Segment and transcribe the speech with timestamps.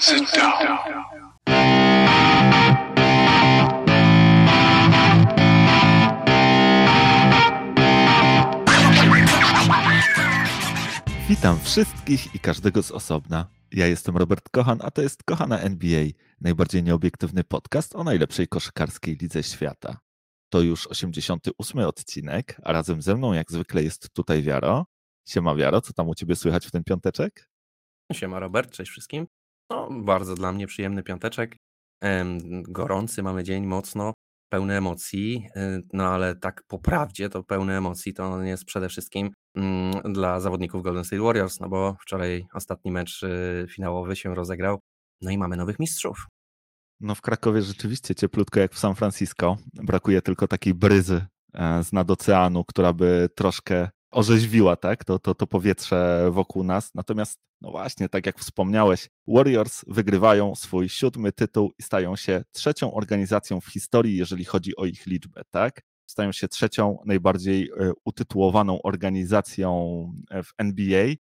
[0.00, 0.52] Sit down.
[11.28, 13.46] Witam wszystkich i każdego z osobna.
[13.72, 16.04] Ja jestem Robert Kochan, a to jest Kochana NBA,
[16.40, 19.98] najbardziej nieobiektywny podcast o najlepszej koszykarskiej lidze świata.
[20.48, 24.86] To już 88 odcinek, a razem ze mną jak zwykle jest tutaj Wiaro.
[25.28, 27.48] Siema Wiaro, co tam u Ciebie słychać w ten piąteczek?
[28.12, 29.26] Siema Robert, cześć wszystkim.
[29.70, 31.56] No, bardzo dla mnie przyjemny piąteczek.
[32.62, 34.12] Gorący mamy dzień, mocno,
[34.48, 39.30] pełny emocji, y, no ale tak po prawdzie to pełny emocji to jest przede wszystkim
[39.56, 44.78] mm, dla zawodników Golden State Warriors, no bo wczoraj ostatni mecz y, finałowy się rozegrał,
[45.20, 46.26] no i mamy nowych mistrzów.
[47.00, 49.56] No w Krakowie rzeczywiście cieplutko jak w San Francisco.
[49.74, 55.04] Brakuje tylko takiej bryzy e, z nad oceanu, która by troszkę orzeźwiła tak?
[55.04, 56.94] to, to, to powietrze wokół nas.
[56.94, 62.94] Natomiast, no właśnie, tak jak wspomniałeś, Warriors wygrywają swój siódmy tytuł i stają się trzecią
[62.94, 65.42] organizacją w historii, jeżeli chodzi o ich liczbę.
[65.50, 65.80] Tak?
[66.06, 71.14] Stają się trzecią najbardziej e, utytułowaną organizacją e, w NBA.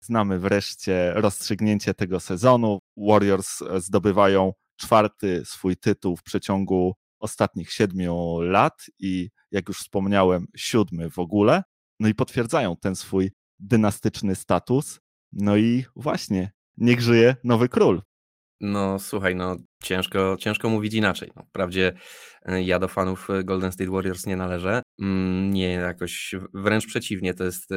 [0.00, 2.78] Znamy wreszcie rozstrzygnięcie tego sezonu.
[2.96, 10.46] Warriors e, zdobywają czwarty swój tytuł w przeciągu ostatnich siedmiu lat i jak już wspomniałem,
[10.56, 11.62] siódmy w ogóle.
[12.02, 15.00] No i potwierdzają ten swój dynastyczny status.
[15.32, 18.02] No i właśnie, niech żyje nowy król.
[18.60, 21.30] No słuchaj, no ciężko, ciężko mówić inaczej.
[21.36, 21.92] No, wprawdzie
[22.42, 24.82] e, ja do fanów e, Golden State Warriors nie należę.
[25.00, 27.76] Mm, nie, jakoś wręcz przeciwnie, to jest e,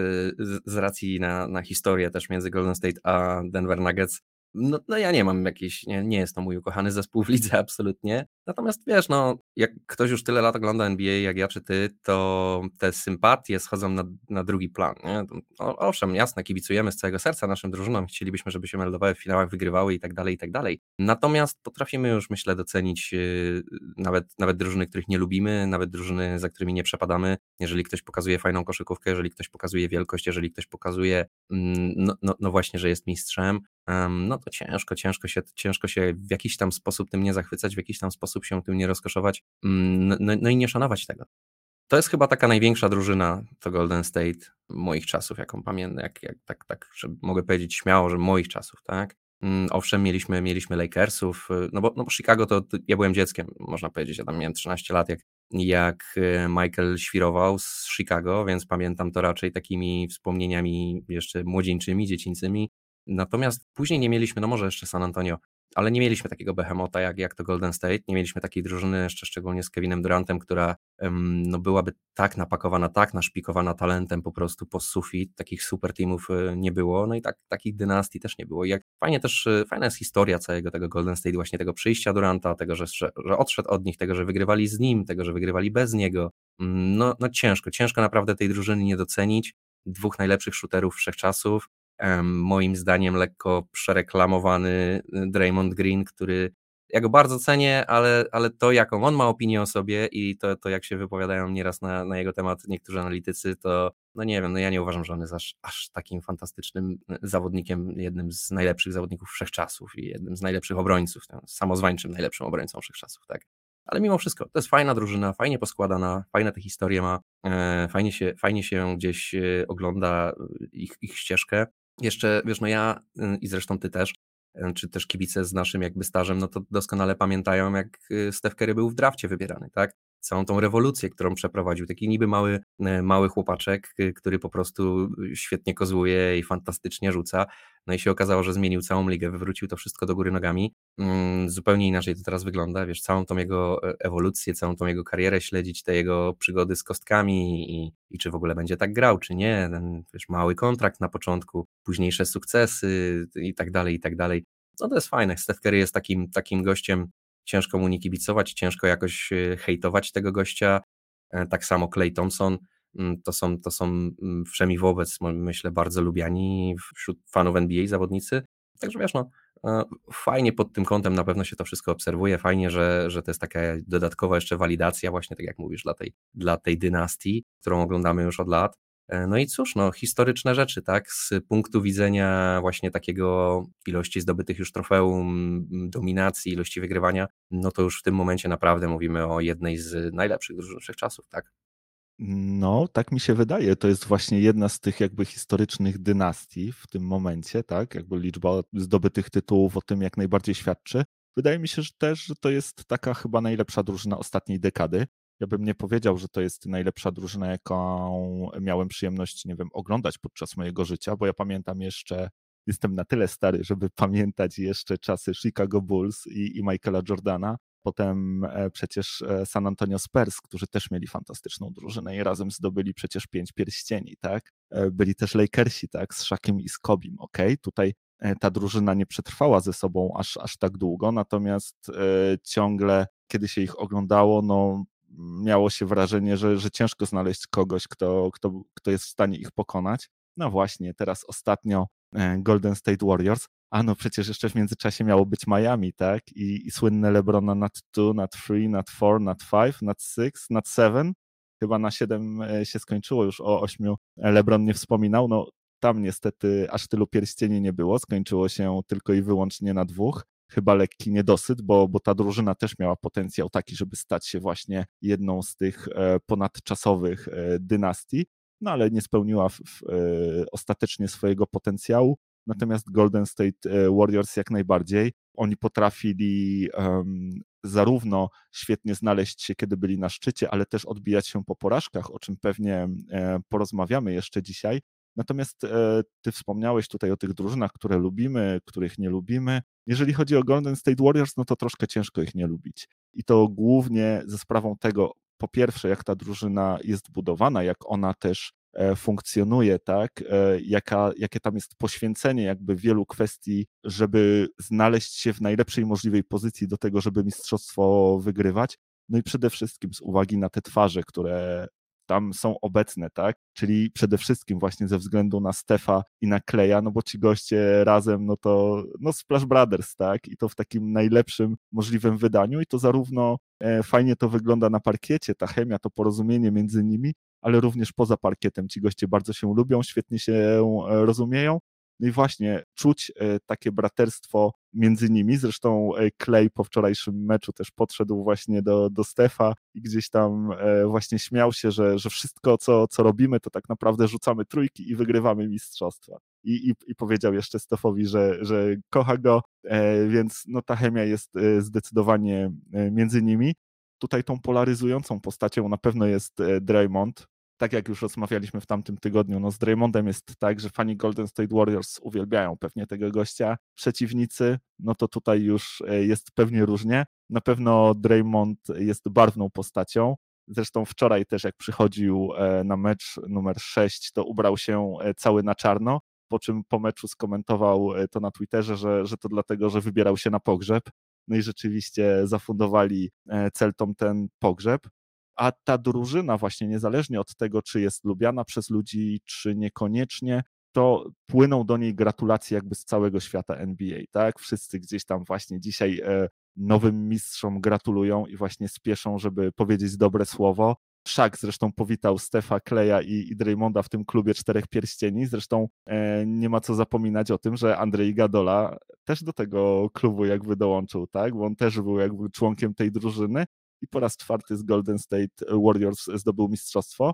[0.66, 4.22] z racji na, na historię też między Golden State a Denver Nuggets
[4.56, 7.60] no, no ja nie mam jakiejś, nie, nie jest to mój ukochany zespół w lidze
[7.60, 8.28] absolutnie.
[8.48, 12.62] Natomiast wiesz, no jak ktoś już tyle lat ogląda NBA jak ja czy ty, to
[12.80, 14.96] te sympatie schodzą na, na drugi plan.
[15.04, 15.24] Nie?
[15.60, 19.50] O, owszem, jasne, kibicujemy z całego serca naszym drużynom, chcielibyśmy, żeby się meldowały w finałach,
[19.50, 20.82] wygrywały i tak dalej, i tak dalej.
[21.00, 23.64] Natomiast potrafimy już, myślę, docenić yy,
[23.98, 27.38] nawet, nawet drużyny, których nie lubimy, nawet drużyny, za którymi nie przepadamy.
[27.60, 32.36] Jeżeli ktoś pokazuje fajną koszykówkę, jeżeli ktoś pokazuje wielkość, jeżeli ktoś pokazuje, mm, no, no,
[32.40, 33.60] no właśnie, że jest mistrzem,
[34.10, 37.78] no to ciężko, ciężko się, ciężko się w jakiś tam sposób tym nie zachwycać, w
[37.78, 41.26] jakiś tam sposób się tym nie rozkoszować, mm, no, no, no i nie szanować tego.
[41.88, 46.36] To jest chyba taka największa drużyna, to Golden State moich czasów, jaką pamiętam, jak, jak,
[46.46, 49.16] tak, tak, że mogę powiedzieć śmiało, że moich czasów, tak?
[49.42, 53.14] Mm, owszem, mieliśmy, mieliśmy Lakersów, y, no bo, no bo Chicago to, to, ja byłem
[53.14, 55.20] dzieckiem, można powiedzieć, ja tam miałem 13 lat, jak,
[55.52, 62.70] jak y, Michael świrował z Chicago, więc pamiętam to raczej takimi wspomnieniami jeszcze młodzieńczymi, dziecięcymi,
[63.08, 65.38] Natomiast później nie mieliśmy, no może jeszcze San Antonio,
[65.76, 69.26] ale nie mieliśmy takiego behemota jak, jak to Golden State, nie mieliśmy takiej drużyny, jeszcze
[69.26, 70.76] szczególnie z Kevinem Durantem, która
[71.46, 76.58] no byłaby tak napakowana, tak naszpikowana talentem po prostu po sufit, takich super teamów e,
[76.58, 78.66] nie było, no i tak, takich dynastii też nie było.
[78.66, 82.14] I jak fajnie też, e, fajna jest historia całego tego Golden State, właśnie tego przyjścia
[82.14, 82.86] Duranta, tego, że,
[83.26, 86.32] że odszedł od nich, tego, że wygrywali z nim, tego, że wygrywali bez niego.
[86.60, 89.54] Mm, no, no ciężko, ciężko naprawdę tej drużyny nie docenić.
[89.86, 91.70] Dwóch najlepszych shooterów wszechczasów,
[92.24, 95.02] moim zdaniem lekko przereklamowany y,
[95.32, 96.54] Draymond Green, który
[96.90, 100.56] ja go bardzo cenię, ale, ale to jaką on ma opinię o sobie i to,
[100.56, 104.54] to jak się wypowiadają nieraz na, na jego temat niektórzy analitycy, to no nie wiem,
[104.54, 108.52] no ja nie uważam, że on jest aż, aż takim fantastycznym y, zawodnikiem, jednym z
[108.52, 113.46] najlepszych zawodników wszechczasów i jednym z najlepszych obrońców, samozwańczym najlepszym obrońcą wszechczasów, tak.
[113.86, 118.12] Ale mimo wszystko, to jest fajna drużyna, fajnie poskładana, fajne te historie ma, e, fajnie
[118.12, 120.34] się, fajnie się gdzieś e, ogląda
[120.72, 121.66] ich, ich ścieżkę.
[122.02, 124.14] Jeszcze, wiesz, no ja y, i zresztą ty też,
[124.56, 128.56] y, czy też kibice z naszym jakby stażem, no to doskonale pamiętają, jak y, Steph
[128.56, 129.96] Curry był w drafcie wybierany, tak?
[130.26, 131.86] Całą tą rewolucję, którą przeprowadził.
[131.86, 132.60] Taki niby mały,
[133.04, 137.46] mały chłopaczek, który po prostu świetnie kozłuje i fantastycznie rzuca.
[137.88, 140.74] No i się okazało, że zmienił całą ligę, wywrócił to wszystko do góry nogami.
[140.98, 142.86] Mm, zupełnie inaczej to teraz wygląda.
[142.86, 146.84] Wiesz, całą tą jego e, ewolucję, całą tą jego karierę śledzić, te jego przygody z
[146.84, 149.70] kostkami i, i czy w ogóle będzie tak grał, czy nie.
[149.72, 154.46] Ten wiesz, mały kontrakt na początku, późniejsze sukcesy i tak dalej, i tak dalej.
[154.80, 155.38] No to jest fajne.
[155.38, 157.08] Steph Curry jest takim, takim gościem,
[157.46, 160.82] ciężko mu nie kibicować, ciężko jakoś e, hejtować tego gościa.
[161.32, 162.58] E, tak samo Clay Thompson
[163.00, 168.42] Mm, to są, to są mm, wszemi wobec, myślę, bardzo lubiani wśród fanów NBA zawodnicy.
[168.80, 169.30] Także wiesz, no,
[169.68, 169.84] e,
[170.14, 173.42] fajnie pod tym kątem na pewno się to wszystko obserwuje, fajnie, że, że to jest
[173.42, 178.24] taka dodatkowa jeszcze walidacja właśnie, tak jak mówisz, dla tej, dla tej dynastii, którą oglądamy
[178.24, 178.78] już od lat.
[179.08, 184.60] E, no i cóż, no, historyczne rzeczy, tak, z punktu widzenia właśnie takiego ilości zdobytych
[184.60, 189.78] już trofeum, dominacji, ilości wygrywania, no to już w tym momencie naprawdę mówimy o jednej
[189.78, 191.52] z najlepszych drużyn czasów, tak.
[192.20, 193.76] No, tak mi się wydaje.
[193.76, 197.96] To jest właśnie jedna z tych jakby historycznych dynastii w tym momencie, tak?
[197.96, 201.04] Jakby liczba zdobytych tytułów o tym jak najbardziej świadczy.
[201.38, 205.08] Wydaje mi się że też, że to jest taka chyba najlepsza drużyna ostatniej dekady.
[205.40, 210.18] Ja bym nie powiedział, że to jest najlepsza drużyna, jaką miałem przyjemność, nie wiem, oglądać
[210.18, 212.30] podczas mojego życia, bo ja pamiętam jeszcze,
[212.68, 218.44] jestem na tyle stary, żeby pamiętać jeszcze czasy Chicago Bulls i, i Michaela Jordana, potem
[218.44, 223.28] e, przecież e, San Antonio Spurs, którzy też mieli fantastyczną drużynę i razem zdobyli przecież
[223.28, 224.54] pięć pierścieni, tak?
[224.72, 226.16] E, byli też Lakersi, tak?
[226.16, 227.38] Z Szakiem i z Kobim, ok?
[227.62, 227.94] Tutaj
[228.40, 231.92] ta drużyna nie przetrwała ze sobą aż, aż tak długo, natomiast
[232.44, 234.86] ciągle, kiedy się ich oglądało, no
[235.18, 239.52] miało się wrażenie, że, że ciężko znaleźć kogoś, kto, kto, kto jest w stanie ich
[239.52, 240.10] pokonać.
[240.38, 241.88] No właśnie, teraz ostatnio
[242.38, 246.32] Golden State Warriors, a no przecież jeszcze w międzyczasie miało być Miami, tak?
[246.32, 250.70] I, i słynne LeBrona nad 2, nad 3, nad 4, nad 5, nad 6, nad
[250.70, 251.14] 7.
[251.60, 255.28] Chyba na 7 e, się skończyło, już o 8 LeBron nie wspominał.
[255.28, 260.26] No tam niestety aż tylu pierścieni nie było, skończyło się tylko i wyłącznie na dwóch.
[260.52, 264.86] Chyba lekki niedosyt, bo, bo ta drużyna też miała potencjał taki, żeby stać się właśnie
[265.02, 268.26] jedną z tych e, ponadczasowych e, dynastii,
[268.62, 269.82] no ale nie spełniła w, w,
[270.52, 272.18] ostatecznie swojego potencjału.
[272.48, 275.14] Natomiast Golden State e, Warriors jak najbardziej.
[275.38, 277.30] Oni potrafili um,
[277.64, 282.20] zarówno świetnie znaleźć się, kiedy byli na szczycie, ale też odbijać się po porażkach, o
[282.20, 284.82] czym pewnie e, porozmawiamy jeszcze dzisiaj.
[285.16, 289.62] Natomiast e, ty wspomniałeś tutaj o tych drużynach, które lubimy, których nie lubimy.
[289.88, 292.88] Jeżeli chodzi o Golden State Warriors, no to troszkę ciężko ich nie lubić.
[293.14, 298.14] I to głównie ze sprawą tego, po pierwsze, jak ta drużyna jest budowana, jak ona
[298.14, 305.14] też E, funkcjonuje, tak, e, jaka, jakie tam jest poświęcenie jakby wielu kwestii, żeby znaleźć
[305.14, 308.78] się w najlepszej możliwej pozycji do tego, żeby mistrzostwo wygrywać.
[309.10, 311.68] No i przede wszystkim z uwagi na te twarze, które
[312.06, 313.38] tam są obecne, tak?
[313.54, 317.84] Czyli przede wszystkim właśnie ze względu na Stefa i na Kleja, no bo ci goście
[317.84, 320.28] razem, no to no Splash Brothers, tak?
[320.28, 324.80] I to w takim najlepszym możliwym wydaniu i to zarówno e, fajnie to wygląda na
[324.80, 328.70] parkiecie, ta chemia, to porozumienie między nimi, ale również poza parkietem.
[328.70, 331.60] Ci goście bardzo się lubią, świetnie się e, rozumieją.
[332.00, 335.38] No i właśnie czuć e, takie braterstwo między nimi.
[335.38, 335.92] Zresztą
[336.24, 341.20] Clay po wczorajszym meczu też podszedł właśnie do, do Stefa i gdzieś tam e, właśnie
[341.20, 345.48] śmiał się, że, że wszystko, co, co robimy, to tak naprawdę rzucamy trójki i wygrywamy
[345.48, 346.18] mistrzostwa.
[346.44, 349.42] I, i, i powiedział jeszcze Stefowi, że, że kocha go,
[350.08, 352.52] więc no ta chemia jest zdecydowanie
[352.92, 353.56] między nimi.
[353.98, 357.28] Tutaj tą polaryzującą postacią na pewno jest Draymond,
[357.58, 361.28] tak jak już rozmawialiśmy w tamtym tygodniu, no z Draymondem jest tak, że fani Golden
[361.28, 363.58] State Warriors uwielbiają pewnie tego gościa.
[363.76, 367.06] Przeciwnicy, no to tutaj już e, jest pewnie różnie.
[367.30, 370.16] Na pewno Draymond jest barwną postacią.
[370.48, 375.44] Zresztą wczoraj też jak przychodził e, na mecz numer 6, to ubrał się e, cały
[375.44, 379.82] na czarno, po czym po meczu skomentował to na Twitterze, że, że to dlatego, że
[379.82, 380.84] wybierał się na pogrzeb.
[381.28, 383.12] No i rzeczywiście zafundowali
[383.54, 384.82] Celtom ten pogrzeb
[385.36, 391.10] a ta drużyna właśnie niezależnie od tego, czy jest lubiana przez ludzi, czy niekoniecznie, to
[391.26, 394.40] płyną do niej gratulacje jakby z całego świata NBA, tak?
[394.40, 400.26] Wszyscy gdzieś tam właśnie dzisiaj e, nowym mistrzom gratulują i właśnie spieszą, żeby powiedzieć dobre
[400.26, 400.76] słowo.
[401.08, 405.26] Szak zresztą powitał Stefa Kleja i, i Draymonda w tym klubie czterech pierścieni.
[405.26, 410.26] Zresztą e, nie ma co zapominać o tym, że Andrzej Gadola też do tego klubu
[410.26, 411.34] jakby dołączył, tak?
[411.34, 413.46] Bo on też był jakby członkiem tej drużyny
[413.82, 417.14] i po raz czwarty z Golden State Warriors zdobył mistrzostwo.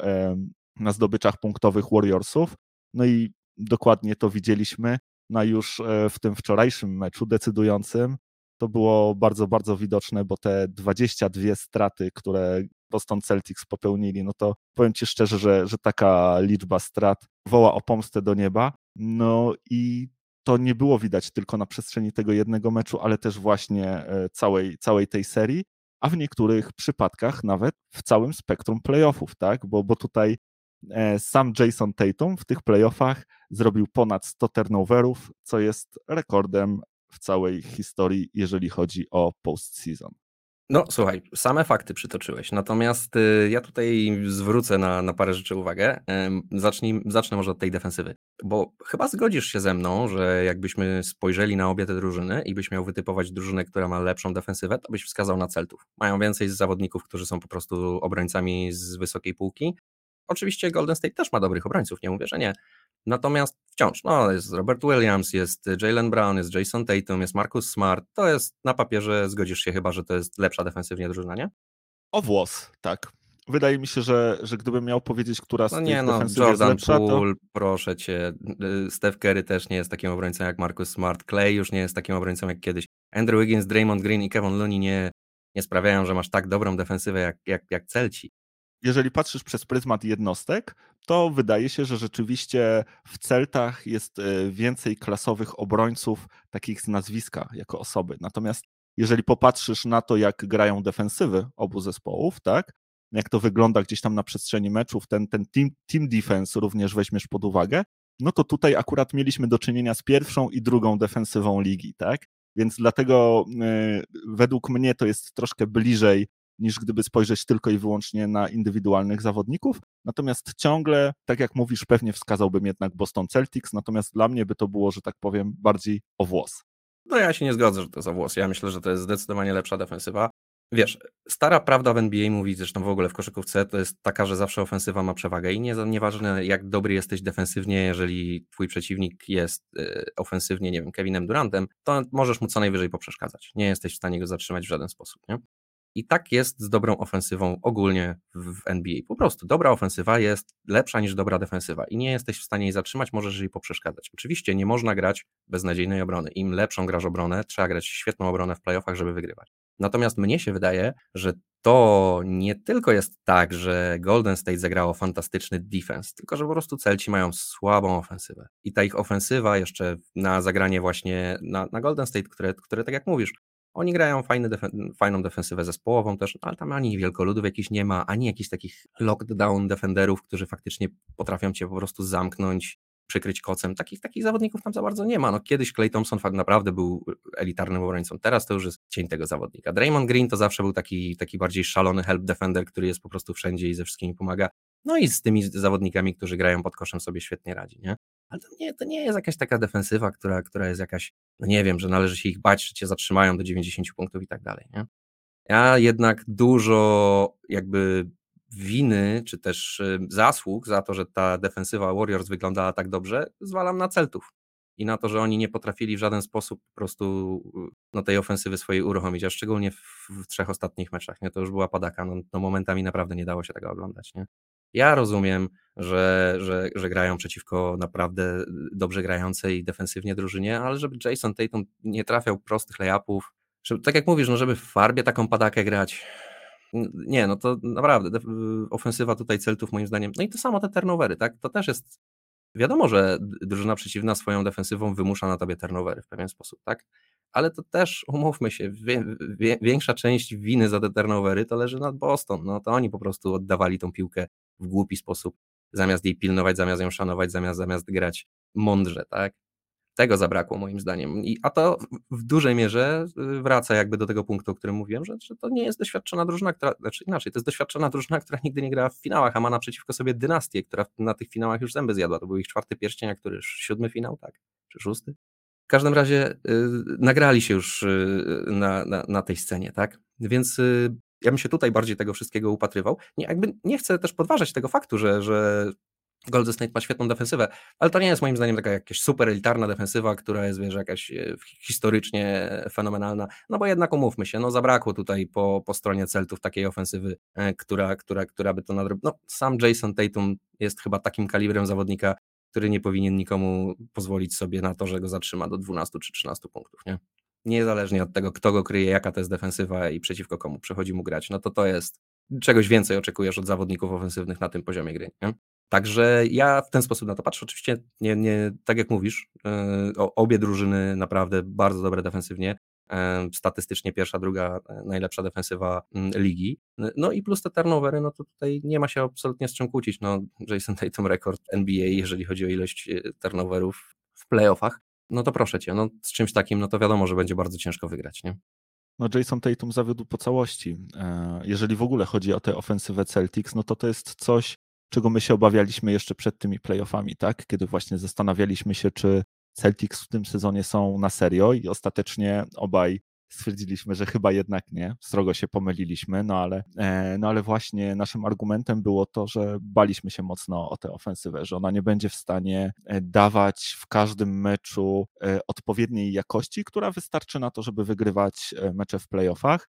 [0.77, 2.55] na zdobyczach punktowych Warriorsów.
[2.95, 4.99] No i dokładnie to widzieliśmy
[5.31, 8.17] na już w tym wczorajszym meczu decydującym.
[8.61, 14.55] To było bardzo, bardzo widoczne, bo te 22 straty, które Boston Celtics popełnili, no to
[14.75, 18.73] powiem Ci szczerze, że, że taka liczba strat woła o pomstę do nieba.
[18.97, 20.09] No i
[20.47, 24.79] to nie było widać tylko na przestrzeni tego jednego meczu, ale też właśnie e, całej,
[24.79, 25.65] całej tej serii,
[26.01, 29.67] a w niektórych przypadkach nawet w całym spektrum playoffów, tak?
[29.67, 30.37] Bo, bo tutaj e,
[31.19, 36.81] sam Jason Tatum w tych playoffach zrobił ponad 100 turnoverów, co jest rekordem
[37.13, 40.11] w całej historii, jeżeli chodzi o postseason.
[40.71, 46.01] No słuchaj, same fakty przytoczyłeś, natomiast y, ja tutaj zwrócę na, na parę rzeczy uwagę.
[46.53, 51.57] Zacznij, zacznę może od tej defensywy, bo chyba zgodzisz się ze mną, że jakbyśmy spojrzeli
[51.57, 55.05] na obie te drużyny i byś miał wytypować drużynę, która ma lepszą defensywę, to byś
[55.05, 55.87] wskazał na Celtów.
[55.99, 59.77] Mają więcej zawodników, którzy są po prostu obrońcami z wysokiej półki.
[60.31, 62.53] Oczywiście Golden State też ma dobrych obrońców, nie mówię, że nie,
[63.07, 68.05] Natomiast wciąż, no jest Robert Williams, jest Jalen Brown, jest Jason Tatum, jest Marcus Smart.
[68.15, 71.51] To jest na papierze, zgodzisz się chyba, że to jest lepsza defensywnie drużyna, nie?
[72.13, 73.13] O włos, tak.
[73.49, 76.61] Wydaje mi się, że, że gdybym miał powiedzieć, która z no nie, no, Jordan jest
[76.61, 77.41] lepsza, Poole, to...
[77.53, 78.33] proszę cię.
[78.91, 81.25] Steph Curry też nie jest takim obrońcą jak Marcus Smart.
[81.31, 82.87] Clay już nie jest takim obrońcą jak kiedyś.
[83.13, 85.11] Andrew Wiggins, Draymond Green i Kevin Looney nie,
[85.55, 88.31] nie sprawiają, że masz tak dobrą defensywę jak, jak, jak Celci
[88.83, 94.97] jeżeli patrzysz przez pryzmat jednostek, to wydaje się, że rzeczywiście w Celtach jest e, więcej
[94.97, 98.17] klasowych obrońców, takich z nazwiska jako osoby.
[98.21, 98.65] Natomiast
[98.97, 102.73] jeżeli popatrzysz na to, jak grają defensywy obu zespołów, tak,
[103.13, 107.27] jak to wygląda gdzieś tam na przestrzeni meczów, ten, ten team, team defense również weźmiesz
[107.27, 107.83] pod uwagę,
[108.21, 112.27] no to tutaj akurat mieliśmy do czynienia z pierwszą i drugą defensywą ligi, tak?
[112.57, 116.27] Więc dlatego y, według mnie to jest troszkę bliżej
[116.61, 119.81] niż gdyby spojrzeć tylko i wyłącznie na indywidualnych zawodników.
[120.05, 124.69] Natomiast ciągle, tak jak mówisz, pewnie wskazałbym jednak Boston Celtics, natomiast dla mnie by to
[124.69, 126.63] było, że tak powiem, bardziej o włos.
[127.07, 128.37] No ja się nie zgodzę, że to jest o włos.
[128.37, 130.31] Ja myślę, że to jest zdecydowanie lepsza defensywa.
[130.73, 130.99] Wiesz,
[131.29, 134.63] stara prawda w NBA mówi, zresztą w ogóle w koszykówce, to jest taka, że zawsze
[134.63, 140.05] ofensywa ma przewagę i nie, nieważne jak dobry jesteś defensywnie, jeżeli twój przeciwnik jest y,
[140.17, 143.53] ofensywnie, nie wiem, Kevinem Durantem, to możesz mu co najwyżej poprzeszkadzać.
[143.55, 145.39] Nie jesteś w stanie go zatrzymać w żaden sposób, nie?
[145.95, 149.01] I tak jest z dobrą ofensywą ogólnie w NBA.
[149.09, 152.73] Po prostu dobra ofensywa jest lepsza niż dobra defensywa i nie jesteś w stanie jej
[152.73, 154.11] zatrzymać, możesz jej poprzeszkadzać.
[154.15, 156.31] Oczywiście nie można grać beznadziejnej obrony.
[156.31, 159.53] Im lepszą grasz obronę, trzeba grać świetną obronę w playoffach, żeby wygrywać.
[159.79, 165.61] Natomiast mnie się wydaje, że to nie tylko jest tak, że Golden State zagrało fantastyczny
[165.61, 168.47] defense, tylko że po prostu Celci mają słabą ofensywę.
[168.65, 172.95] I ta ich ofensywa jeszcze na zagranie właśnie na, na Golden State, które, które tak
[172.95, 173.33] jak mówisz,
[173.75, 174.49] oni grają fajny
[174.97, 178.87] fajną defensywę zespołową też, no ale tam ani wielkoludów jakichś nie ma, ani jakichś takich
[179.01, 182.79] lockdown defenderów, którzy faktycznie potrafią cię po prostu zamknąć,
[183.11, 183.75] przykryć kocem.
[183.75, 185.31] Takich, takich zawodników tam za bardzo nie ma.
[185.31, 187.05] No, kiedyś Clay Thompson fakt naprawdę był
[187.37, 189.73] elitarnym obrońcą, teraz to już jest cień tego zawodnika.
[189.73, 193.35] Draymond Green to zawsze był taki, taki bardziej szalony help defender, który jest po prostu
[193.35, 194.49] wszędzie i ze wszystkimi pomaga.
[194.85, 197.97] No i z tymi zawodnikami, którzy grają pod koszem sobie świetnie radzi, nie?
[198.31, 201.65] Ale to nie, to nie jest jakaś taka defensywa, która, która jest jakaś, no nie
[201.65, 204.67] wiem, że należy się ich bać, że cię zatrzymają do 90 punktów i tak dalej,
[204.73, 204.87] nie?
[205.49, 208.11] Ja jednak dużo jakby
[208.53, 213.79] winy, czy też y, zasług za to, że ta defensywa Warriors wyglądała tak dobrze, zwalam
[213.79, 214.33] na Celtów
[214.79, 217.37] i na to, że oni nie potrafili w żaden sposób po prostu
[217.73, 221.31] y, no, tej ofensywy swojej uruchomić, a szczególnie w, w trzech ostatnich meczach, nie?
[221.31, 224.27] To już była padaka, no, no, momentami naprawdę nie dało się tego oglądać, nie?
[224.73, 231.35] Ja rozumiem, że, że, że grają przeciwko naprawdę dobrze grającej defensywnie drużynie, ale żeby Jason
[231.35, 233.33] Tatum nie trafiał prostych layupów,
[233.65, 236.07] żeby, tak jak mówisz, no żeby w farbie taką padakę grać,
[236.95, 238.19] nie, no to naprawdę
[238.71, 242.01] ofensywa tutaj Celtów moim zdaniem, no i to samo te turnovery, tak, to też jest,
[242.55, 246.87] wiadomo, że drużyna przeciwna swoją defensywą wymusza na tobie turnovery w pewien sposób, tak,
[247.33, 249.05] ale to też, umówmy się, wie,
[249.39, 252.99] wie, większa część winy za te turnovery to leży nad Boston, no to oni po
[252.99, 254.27] prostu oddawali tą piłkę
[254.61, 255.37] w głupi sposób,
[255.73, 259.35] zamiast jej pilnować, zamiast ją szanować, zamiast, zamiast grać mądrze, tak?
[259.97, 261.25] Tego zabrakło moim zdaniem.
[261.25, 261.79] I, a to
[262.11, 263.07] w dużej mierze
[263.39, 266.27] y, wraca jakby do tego punktu, o którym mówiłem, że, że to nie jest doświadczona
[266.27, 269.41] drużyna, która, znaczy inaczej, to jest doświadczona drużyna, która nigdy nie grała w finałach, a
[269.41, 272.19] ma naprzeciwko sobie dynastię, która na tych finałach już zęby zjadła.
[272.19, 274.41] To był ich czwarty pierścień, a który siódmy finał, tak?
[274.69, 275.15] Czy szósty?
[275.71, 276.37] W każdym razie y,
[276.99, 279.99] nagrali się już y, na, na, na, tej scenie, tak?
[280.21, 282.99] Więc y, ja bym się tutaj bardziej tego wszystkiego upatrywał.
[283.17, 285.67] Nie, jakby nie chcę też podważać tego faktu, że, że
[286.29, 289.67] Golden State ma świetną defensywę, ale to nie jest moim zdaniem taka jakaś super elitarna
[289.67, 294.93] defensywa, która jest, wiesz, jakaś e, historycznie fenomenalna, no bo jednak umówmy się, no zabrakło
[294.93, 299.13] tutaj po, po stronie Celtów takiej ofensywy, e, która, która, która by to nadrobiła.
[299.13, 302.15] No sam Jason Tatum jest chyba takim kalibrem zawodnika,
[302.51, 306.49] który nie powinien nikomu pozwolić sobie na to, że go zatrzyma do 12 czy 13
[306.49, 306.99] punktów, nie?
[307.45, 311.03] Niezależnie od tego, kto go kryje, jaka to jest defensywa i przeciwko komu przychodzi mu
[311.03, 312.01] grać, no to to jest
[312.41, 315.11] czegoś więcej oczekujesz od zawodników ofensywnych na tym poziomie gry.
[315.23, 315.35] Nie?
[315.69, 317.47] Także ja w ten sposób na to patrzę.
[317.47, 319.53] Oczywiście, nie, nie, tak jak mówisz, yy,
[319.97, 322.59] obie drużyny naprawdę bardzo dobre defensywnie.
[323.35, 326.59] Statystycznie pierwsza, druga yy, najlepsza defensywa mm, ligi.
[326.97, 330.01] No i plus te turnovery, no to tutaj nie ma się absolutnie z czym kłócić.
[330.01, 332.91] No, Jason Tatum rekord NBA, jeżeli chodzi o ilość
[333.23, 334.81] turnoverów w playoffach.
[335.11, 337.89] No to proszę cię, no z czymś takim, no to wiadomo, że będzie bardzo ciężko
[337.89, 338.37] wygrać, nie?
[339.01, 340.77] no Jason Tatum zawiódł po całości.
[341.45, 345.21] Jeżeli w ogóle chodzi o tę ofensywę Celtics, no to to jest coś, czego my
[345.21, 347.47] się obawialiśmy jeszcze przed tymi playoffami, tak?
[347.47, 349.23] Kiedy właśnie zastanawialiśmy się, czy
[349.61, 354.95] Celtics w tym sezonie są na serio i ostatecznie obaj stwierdziliśmy, że chyba jednak nie,
[355.01, 360.11] strogo się pomyliliśmy, no ale, e, no ale właśnie naszym argumentem było to, że baliśmy
[360.11, 364.41] się mocno o tę ofensywę, że ona nie będzie w stanie e, dawać w każdym
[364.41, 369.69] meczu e, odpowiedniej jakości, która wystarczy na to, żeby wygrywać mecze w playoffach.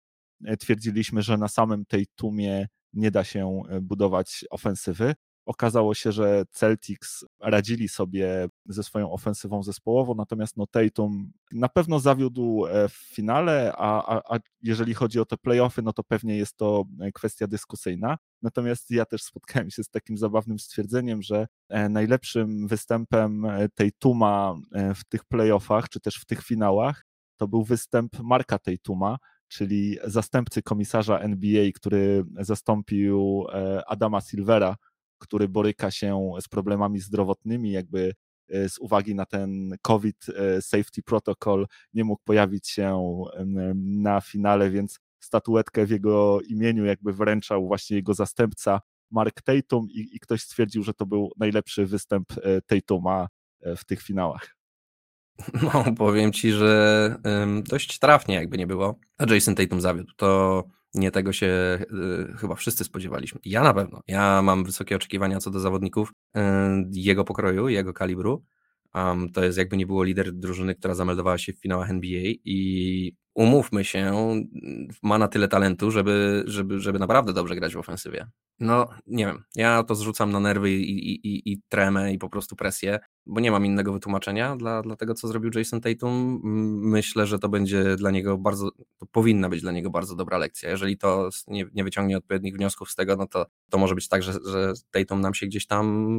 [0.60, 5.15] Twierdziliśmy, że na samym tej tumie nie da się budować ofensywy.
[5.45, 11.99] Okazało się, że Celtics radzili sobie ze swoją ofensywą zespołową, natomiast no Tatum na pewno
[11.99, 16.38] zawiódł e, w finale, a, a, a jeżeli chodzi o te playoffy, no to pewnie
[16.38, 18.17] jest to e, kwestia dyskusyjna.
[18.41, 21.47] Natomiast ja też spotkałem się z takim zabawnym stwierdzeniem, że
[21.89, 24.56] najlepszym występem Tatuma
[24.95, 27.06] w tych playoffach, czy też w tych finałach,
[27.38, 34.75] to był występ Marka Tatuma, czyli zastępcy komisarza NBA, który zastąpił e, Adama Silvera,
[35.19, 38.13] który boryka się z problemami zdrowotnymi, jakby
[38.49, 43.13] e, z uwagi na ten COVID e, Safety Protocol nie mógł pojawić się
[43.75, 50.10] na finale, więc statuetkę w jego imieniu jakby wręczał właśnie jego zastępca Mark Tatum i,
[50.15, 52.27] i ktoś stwierdził, że to był najlepszy występ
[52.67, 53.27] Tatuma
[53.77, 54.55] w tych finałach.
[55.63, 57.15] No, powiem ci, że
[57.63, 58.99] dość trafnie jakby nie było.
[59.17, 60.13] A Jason Tatum zawiódł.
[60.15, 61.80] To nie tego się
[62.32, 63.39] y, chyba wszyscy spodziewaliśmy.
[63.45, 64.02] Ja na pewno.
[64.08, 66.39] Ja mam wysokie oczekiwania co do zawodników y,
[66.91, 68.45] jego pokroju, jego kalibru.
[68.93, 73.15] Um, to jest jakby nie było lider drużyny, która zameldowała się w finałach NBA i
[73.39, 74.13] umówmy się,
[75.04, 78.28] ma na tyle talentu, żeby, żeby, żeby naprawdę dobrze grać w ofensywie.
[78.60, 82.30] No, nie wiem, ja to zrzucam na nerwy i, i, i, i tremę i po
[82.30, 86.41] prostu presję, bo nie mam innego wytłumaczenia dla, dla tego, co zrobił Jason Tatum.
[86.84, 90.69] Myślę, że to będzie dla niego bardzo, to powinna być dla niego bardzo dobra lekcja.
[90.69, 94.23] Jeżeli to nie, nie wyciągnie odpowiednich wniosków z tego, no to, to może być tak,
[94.23, 96.10] że, że Tatum nam się gdzieś tam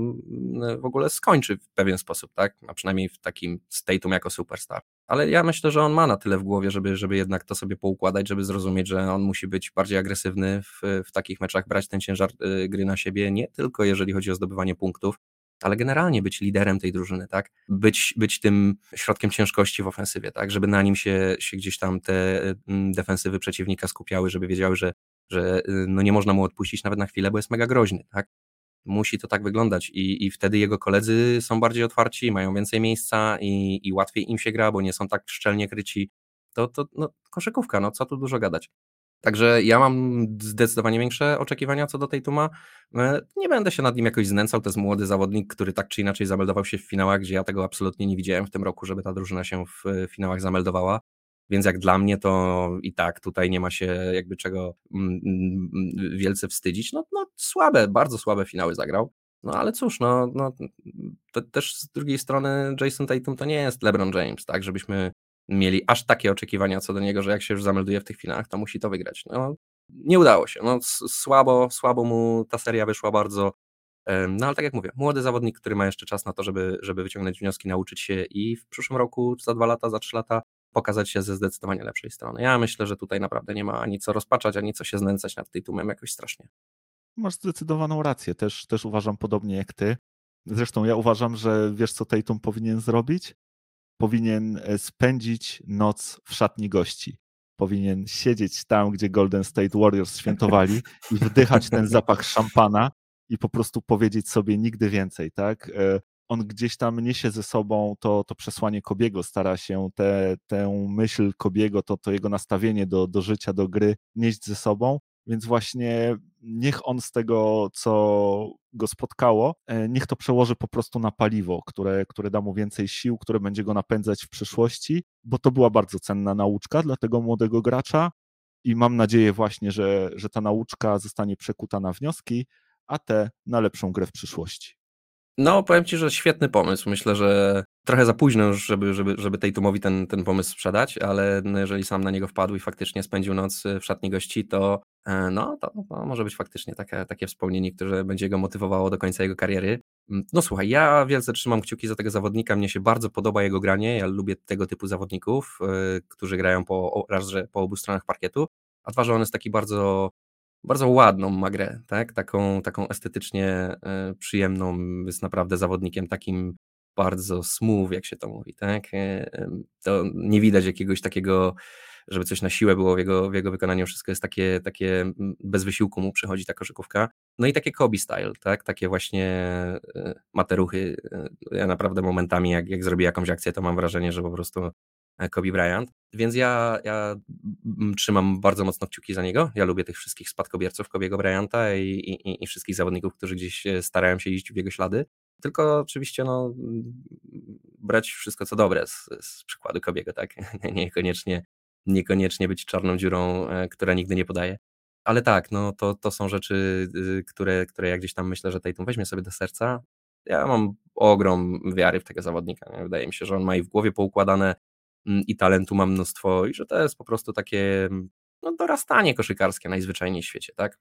[0.81, 2.57] w ogóle skończy w pewien sposób, tak?
[2.69, 4.83] A przynajmniej w takim z Tatum jako superstar.
[5.07, 7.77] Ale ja myślę, że on ma na tyle w głowie, żeby, żeby jednak to sobie
[7.77, 12.01] poukładać, żeby zrozumieć, że on musi być bardziej agresywny w, w takich meczach, brać ten
[12.01, 12.31] ciężar
[12.65, 15.17] y, gry na siebie, nie tylko jeżeli chodzi o zdobywanie punktów,
[15.63, 17.51] ale generalnie być liderem tej drużyny, tak?
[17.69, 20.51] Być, być tym środkiem ciężkości w ofensywie, tak?
[20.51, 24.93] Żeby na nim się, się gdzieś tam te mm, defensywy przeciwnika skupiały, żeby wiedziały, że,
[25.31, 28.29] że y, no nie można mu odpuścić nawet na chwilę, bo jest mega groźny, tak?
[28.85, 33.39] Musi to tak wyglądać i, i wtedy jego koledzy są bardziej otwarci, mają więcej miejsca
[33.41, 36.11] i, i łatwiej im się gra, bo nie są tak szczelnie kryci.
[36.55, 38.71] To, to no, koszykówka, no co tu dużo gadać.
[39.21, 42.51] Także ja mam zdecydowanie większe oczekiwania co do tej Tuma.
[42.95, 44.61] E, nie będę się nad nim jakoś znęcał.
[44.61, 47.65] To jest młody zawodnik, który tak czy inaczej zameldował się w finałach, gdzie ja tego
[47.65, 51.01] absolutnie nie widziałem w tym roku, żeby ta drużyna się w finałach zameldowała.
[51.51, 56.19] Więc jak dla mnie to i tak tutaj nie ma się jakby czego mm, mm,
[56.19, 56.93] wielce wstydzić.
[56.93, 59.13] No, no słabe, bardzo słabe finały zagrał.
[59.43, 60.53] No ale cóż, no, no
[61.53, 65.13] też z drugiej strony Jason Tatum to nie jest LeBron James, tak, żebyśmy
[65.51, 68.49] mieli aż takie oczekiwania co do niego, że jak się już zamelduje w tych finałach,
[68.49, 69.25] to musi to wygrać.
[69.27, 69.55] No,
[69.89, 70.61] nie udało się.
[70.65, 73.53] No, słabo, słabo mu ta seria wyszła bardzo.
[74.29, 77.03] No ale tak jak mówię, młody zawodnik, który ma jeszcze czas na to, żeby, żeby
[77.03, 81.11] wyciągnąć wnioski, nauczyć się i w przyszłym roku, za dwa lata, za trzy lata pokazać
[81.11, 82.43] się ze zdecydowanie lepszej strony.
[82.43, 85.51] Ja myślę, że tutaj naprawdę nie ma ani co rozpaczać, ani co się znęcać nad
[85.51, 86.49] tytułem jakoś strasznie.
[87.17, 89.97] Masz zdecydowaną rację, też, też uważam podobnie jak ty.
[90.47, 93.35] Zresztą ja uważam, że wiesz co Tatum powinien zrobić?
[94.01, 97.17] Powinien e, spędzić noc w szatni gości.
[97.57, 100.81] Powinien siedzieć tam, gdzie Golden State Warriors świętowali
[101.13, 102.91] i wdychać ten zapach szampana
[103.29, 105.71] i po prostu powiedzieć sobie nigdy więcej, tak?
[105.75, 110.87] E, on gdzieś tam niesie ze sobą to, to przesłanie Kobiego, stara się tę te,
[110.89, 115.45] myśl Kobiego, to, to jego nastawienie do, do życia, do gry nieść ze sobą więc
[115.45, 121.11] właśnie niech on z tego, co go spotkało, e, niech to przełoży po prostu na
[121.11, 125.51] paliwo, które, które da mu więcej sił, które będzie go napędzać w przyszłości, bo to
[125.51, 128.11] była bardzo cenna nauczka dla tego młodego gracza
[128.65, 132.47] i mam nadzieję właśnie, że, że ta nauczka zostanie przekuta na wnioski,
[132.87, 134.80] a te na lepszą grę w przyszłości.
[135.41, 136.91] No, powiem Ci, że świetny pomysł.
[136.91, 140.99] Myślę, że trochę za późno już, żeby, żeby, żeby tej Tumowi ten, ten pomysł sprzedać,
[140.99, 144.83] ale no, jeżeli sam na niego wpadł i faktycznie spędził noc w szatni gości, to
[145.07, 148.99] e, no, to, to może być faktycznie takie, takie wspomnienie, które będzie go motywowało do
[148.99, 149.81] końca jego kariery.
[150.11, 153.61] Mm, no słuchaj, ja wielce trzymam kciuki za tego zawodnika, mnie się bardzo podoba jego
[153.61, 158.05] granie, ja lubię tego typu zawodników, yy, którzy grają po, raz, że po obu stronach
[158.05, 158.47] parkietu,
[158.85, 160.11] a dwa, że on jest taki bardzo
[160.65, 162.13] bardzo ładną ma grę, tak?
[162.13, 166.57] Taką, taką estetycznie e, przyjemną, jest naprawdę zawodnikiem takim
[166.97, 168.95] bardzo smooth, jak się to mówi, tak?
[168.95, 169.31] E,
[169.83, 171.55] to nie widać jakiegoś takiego,
[172.09, 175.65] żeby coś na siłę było w jego, w jego wykonaniu, wszystko jest takie, takie bez
[175.65, 177.09] wysiłku mu przychodzi ta koszykówka.
[177.39, 178.65] No i takie Kobe style, tak?
[178.65, 179.27] Takie właśnie
[179.97, 180.97] e, materuchy.
[181.53, 184.71] Ja naprawdę momentami, jak, jak zrobię jakąś akcję, to mam wrażenie, że po prostu
[185.29, 185.91] Kobe Bryant.
[186.13, 187.17] Więc ja, ja
[187.97, 189.51] trzymam bardzo mocno kciuki za niego.
[189.55, 193.83] Ja lubię tych wszystkich spadkobierców Kobiego Bryanta i, i, i wszystkich zawodników, którzy gdzieś e,
[193.83, 195.07] starają się iść w jego ślady.
[195.43, 196.55] Tylko oczywiście no,
[197.79, 200.35] brać wszystko co dobre z, z przykładu Kobiego, tak?
[200.75, 201.47] Niekoniecznie,
[201.87, 204.59] niekoniecznie być czarną dziurą, e, która nigdy nie podaje.
[205.05, 208.61] Ale tak, no to, to są rzeczy, y, które, które ja gdzieś tam myślę, że
[208.61, 209.83] Tatum weźmie sobie do serca.
[210.27, 212.83] Ja mam ogrom wiary w tego zawodnika.
[212.83, 214.55] Wydaje mi się, że on ma i w głowie poukładane
[215.07, 218.11] i talentu ma mnóstwo i że to jest po prostu takie mm,
[218.43, 220.79] no, dorastanie koszykarskie najzwyczajniej w świecie, tak?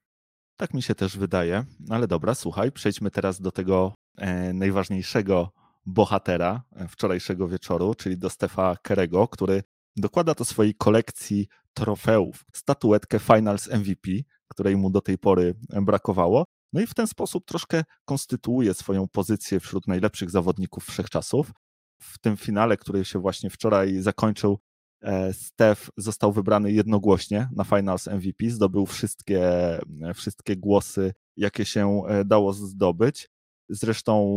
[0.56, 1.64] Tak mi się też wydaje.
[1.90, 5.52] Ale dobra, słuchaj, przejdźmy teraz do tego e, najważniejszego
[5.86, 9.62] bohatera e, wczorajszego wieczoru, czyli do Stefa Kerego, który
[9.96, 14.10] dokłada do swojej kolekcji trofeów statuetkę Finals MVP,
[14.48, 16.44] której mu do tej pory brakowało.
[16.72, 21.52] No i w ten sposób troszkę konstytuuje swoją pozycję wśród najlepszych zawodników wszechczasów
[22.00, 24.58] w tym finale, który się właśnie wczoraj zakończył,
[25.02, 29.42] e, Steph został wybrany jednogłośnie na Finals MVP, zdobył wszystkie,
[30.02, 33.28] e, wszystkie głosy, jakie się e, dało zdobyć.
[33.72, 34.30] Zresztą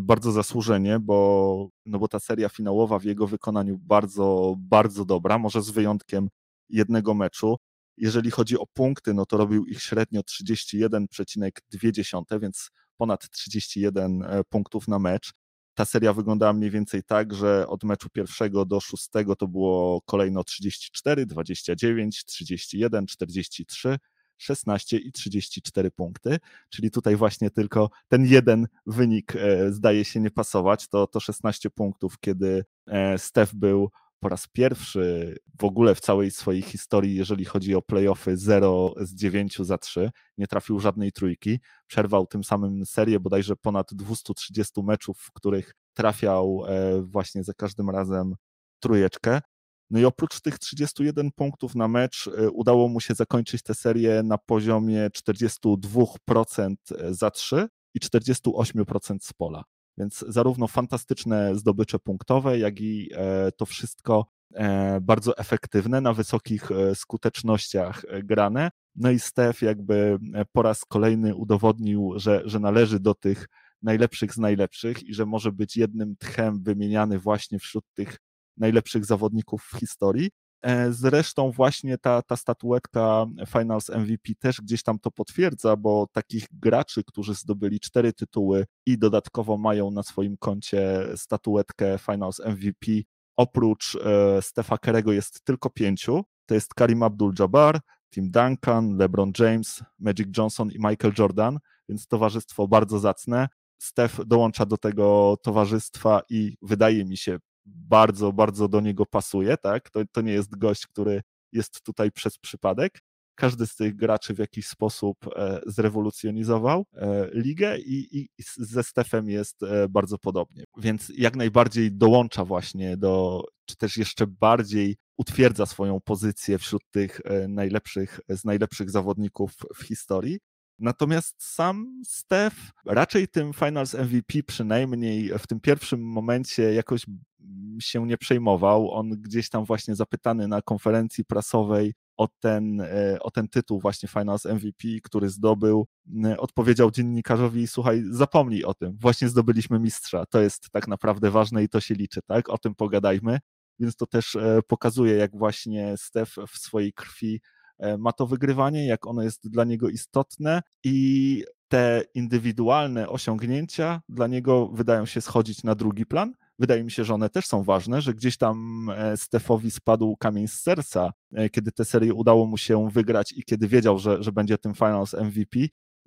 [0.00, 5.62] bardzo zasłużenie, bo, no bo ta seria finałowa w jego wykonaniu bardzo, bardzo dobra, może
[5.62, 6.28] z wyjątkiem
[6.68, 7.56] jednego meczu.
[7.96, 14.98] Jeżeli chodzi o punkty, no to robił ich średnio 31,2, więc ponad 31 punktów na
[14.98, 15.32] mecz
[15.78, 20.44] ta seria wyglądała mniej więcej tak, że od meczu pierwszego do szóstego to było kolejno
[20.44, 23.98] 34, 29, 31, 43,
[24.38, 26.38] 16 i 34 punkty,
[26.70, 31.70] czyli tutaj właśnie tylko ten jeden wynik e, zdaje się nie pasować, to, to 16
[31.70, 37.44] punktów, kiedy e, Steph był po raz pierwszy w ogóle w całej swojej historii, jeżeli
[37.44, 42.86] chodzi o playoffy, 0 z 9 za 3, nie trafił żadnej trójki, przerwał tym samym
[42.86, 48.34] serię bodajże ponad 230 meczów, w których trafiał e, właśnie za każdym razem
[48.80, 49.40] trójeczkę.
[49.90, 54.22] No i oprócz tych 31 punktów na mecz e, udało mu się zakończyć tę serię
[54.22, 56.74] na poziomie 42%
[57.10, 59.64] za 3 i 48% z pola.
[59.98, 66.70] Więc zarówno fantastyczne zdobycze punktowe, jak i e, to wszystko e, bardzo efektywne, na wysokich
[66.70, 68.70] e, skutecznościach grane.
[68.96, 70.18] No i Steph jakby
[70.52, 73.46] po raz kolejny udowodnił, że, że należy do tych
[73.82, 78.16] najlepszych z najlepszych i że może być jednym tchem wymieniany właśnie wśród tych
[78.56, 80.30] najlepszych zawodników w historii.
[80.62, 86.46] E, zresztą właśnie ta, ta statuetka Finals MVP też gdzieś tam to potwierdza, bo takich
[86.52, 92.86] graczy, którzy zdobyli cztery tytuły i dodatkowo mają na swoim koncie statuetkę Finals MVP,
[93.36, 96.24] oprócz e, Stefa Kerego jest tylko pięciu.
[96.46, 97.78] To jest Karim Abdul-Jabbar,
[98.14, 103.48] Tim Duncan, LeBron James, Magic Johnson i Michael Jordan, więc towarzystwo bardzo zacne.
[103.78, 107.38] Steph dołącza do tego towarzystwa i wydaje mi się,
[107.74, 109.90] bardzo, bardzo do niego pasuje, tak?
[109.90, 113.00] To, to nie jest gość, który jest tutaj przez przypadek.
[113.34, 119.30] Każdy z tych graczy w jakiś sposób e, zrewolucjonizował e, ligę i, i ze Stefem
[119.30, 120.64] jest e, bardzo podobnie.
[120.76, 127.20] Więc jak najbardziej dołącza właśnie do, czy też jeszcze bardziej utwierdza swoją pozycję wśród tych
[127.48, 130.38] najlepszych, z najlepszych zawodników w historii.
[130.78, 137.06] Natomiast sam Steph raczej tym Finals MVP przynajmniej w tym pierwszym momencie jakoś
[137.80, 138.90] się nie przejmował.
[138.90, 144.08] On gdzieś tam właśnie zapytany na konferencji prasowej o ten, e, o ten tytuł właśnie
[144.08, 145.86] Finals MVP, który zdobył,
[146.38, 151.68] odpowiedział dziennikarzowi, słuchaj, zapomnij o tym, właśnie zdobyliśmy mistrza, to jest tak naprawdę ważne i
[151.68, 153.38] to się liczy, tak, o tym pogadajmy,
[153.78, 157.40] więc to też e, pokazuje, jak właśnie Steph w swojej krwi
[157.98, 164.68] ma to wygrywanie, jak ono jest dla niego istotne i te indywidualne osiągnięcia dla niego
[164.68, 166.34] wydają się schodzić na drugi plan.
[166.58, 170.48] Wydaje mi się, że one też są ważne, że gdzieś tam e, Stefowi spadł kamień
[170.48, 174.32] z serca, e, kiedy tę serię udało mu się wygrać i kiedy wiedział, że, że
[174.32, 175.58] będzie tym Finals MVP.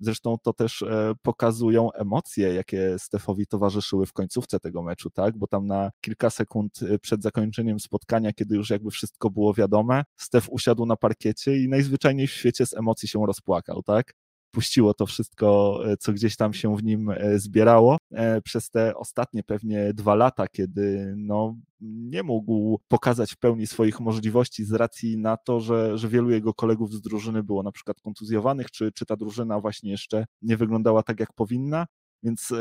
[0.02, 5.38] Zresztą to też e, pokazują emocje, jakie Stefowi towarzyszyły w końcówce tego meczu, tak?
[5.38, 10.48] Bo tam na kilka sekund przed zakończeniem spotkania, kiedy już jakby wszystko było wiadome, Stef
[10.50, 14.14] usiadł na parkiecie i najzwyczajniej w świecie z emocji się rozpłakał, tak?
[14.52, 18.94] Puściło to wszystko, e, co gdzieś tam się w nim e, zbierało e, przez te
[18.96, 25.18] ostatnie pewnie dwa lata, kiedy no, nie mógł pokazać w pełni swoich możliwości z racji
[25.18, 29.06] na to, że, że wielu jego kolegów z drużyny było na przykład kontuzjowanych, czy, czy
[29.06, 31.86] ta drużyna właśnie jeszcze nie wyglądała tak, jak powinna.
[32.24, 32.52] Więc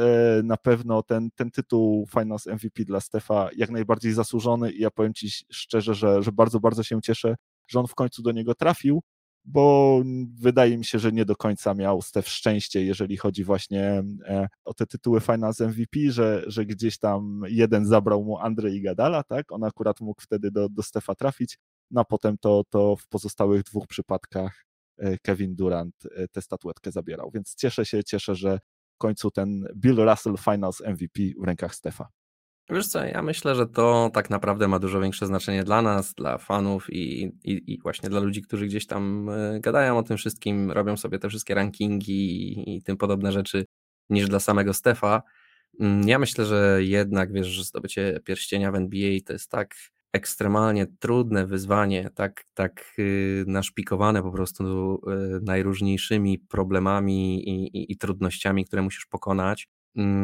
[0.43, 5.13] na pewno ten, ten tytuł Finals MVP dla Stefa jak najbardziej zasłużony i ja powiem
[5.13, 7.36] Ci szczerze, że, że bardzo, bardzo się cieszę,
[7.67, 9.01] że on w końcu do niego trafił,
[9.45, 10.01] bo
[10.39, 14.73] wydaje mi się, że nie do końca miał Stef szczęście, jeżeli chodzi właśnie e, o
[14.73, 19.51] te tytuły Finals MVP, że, że gdzieś tam jeden zabrał mu Andrzej Gadala, tak?
[19.51, 21.58] On akurat mógł wtedy do, do Stefa trafić,
[21.91, 24.65] no a potem to, to w pozostałych dwóch przypadkach
[24.97, 27.32] e, Kevin Durant e, tę statuetkę zabierał.
[27.34, 28.60] Więc cieszę się, cieszę, że
[28.95, 32.20] w końcu ten Bill Russell Finals MVP w rękach Stefa.
[32.71, 36.38] Wiesz co, ja myślę, że to tak naprawdę ma dużo większe znaczenie dla nas, dla
[36.38, 40.71] fanów i, i, i właśnie dla ludzi, którzy gdzieś tam e, gadają o tym wszystkim,
[40.71, 43.65] robią sobie te wszystkie rankingi i, i tym podobne rzeczy,
[44.10, 45.21] niż dla samego Stefa.
[45.79, 49.75] Mm, ja myślę, że jednak, wiesz, że zdobycie pierścienia w NBA to jest tak
[50.13, 57.97] ekstremalnie trudne wyzwanie, tak, tak y, naszpikowane po prostu y, najróżniejszymi problemami i, i, i
[57.97, 59.67] trudnościami, które musisz pokonać,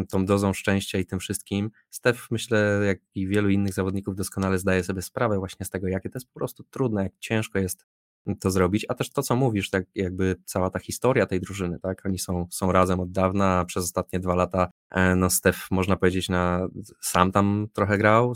[0.09, 1.71] tą dozą szczęścia i tym wszystkim.
[1.89, 6.09] Stef, myślę, jak i wielu innych zawodników doskonale zdaje sobie sprawę właśnie z tego, jakie
[6.09, 7.85] to jest po prostu trudne, jak ciężko jest
[8.35, 12.05] to zrobić, a też to, co mówisz, tak jakby cała ta historia tej drużyny, tak,
[12.05, 16.29] oni są, są razem od dawna, przez ostatnie dwa lata, e, no Stef, można powiedzieć,
[16.29, 16.67] na,
[17.01, 18.33] sam tam trochę grał,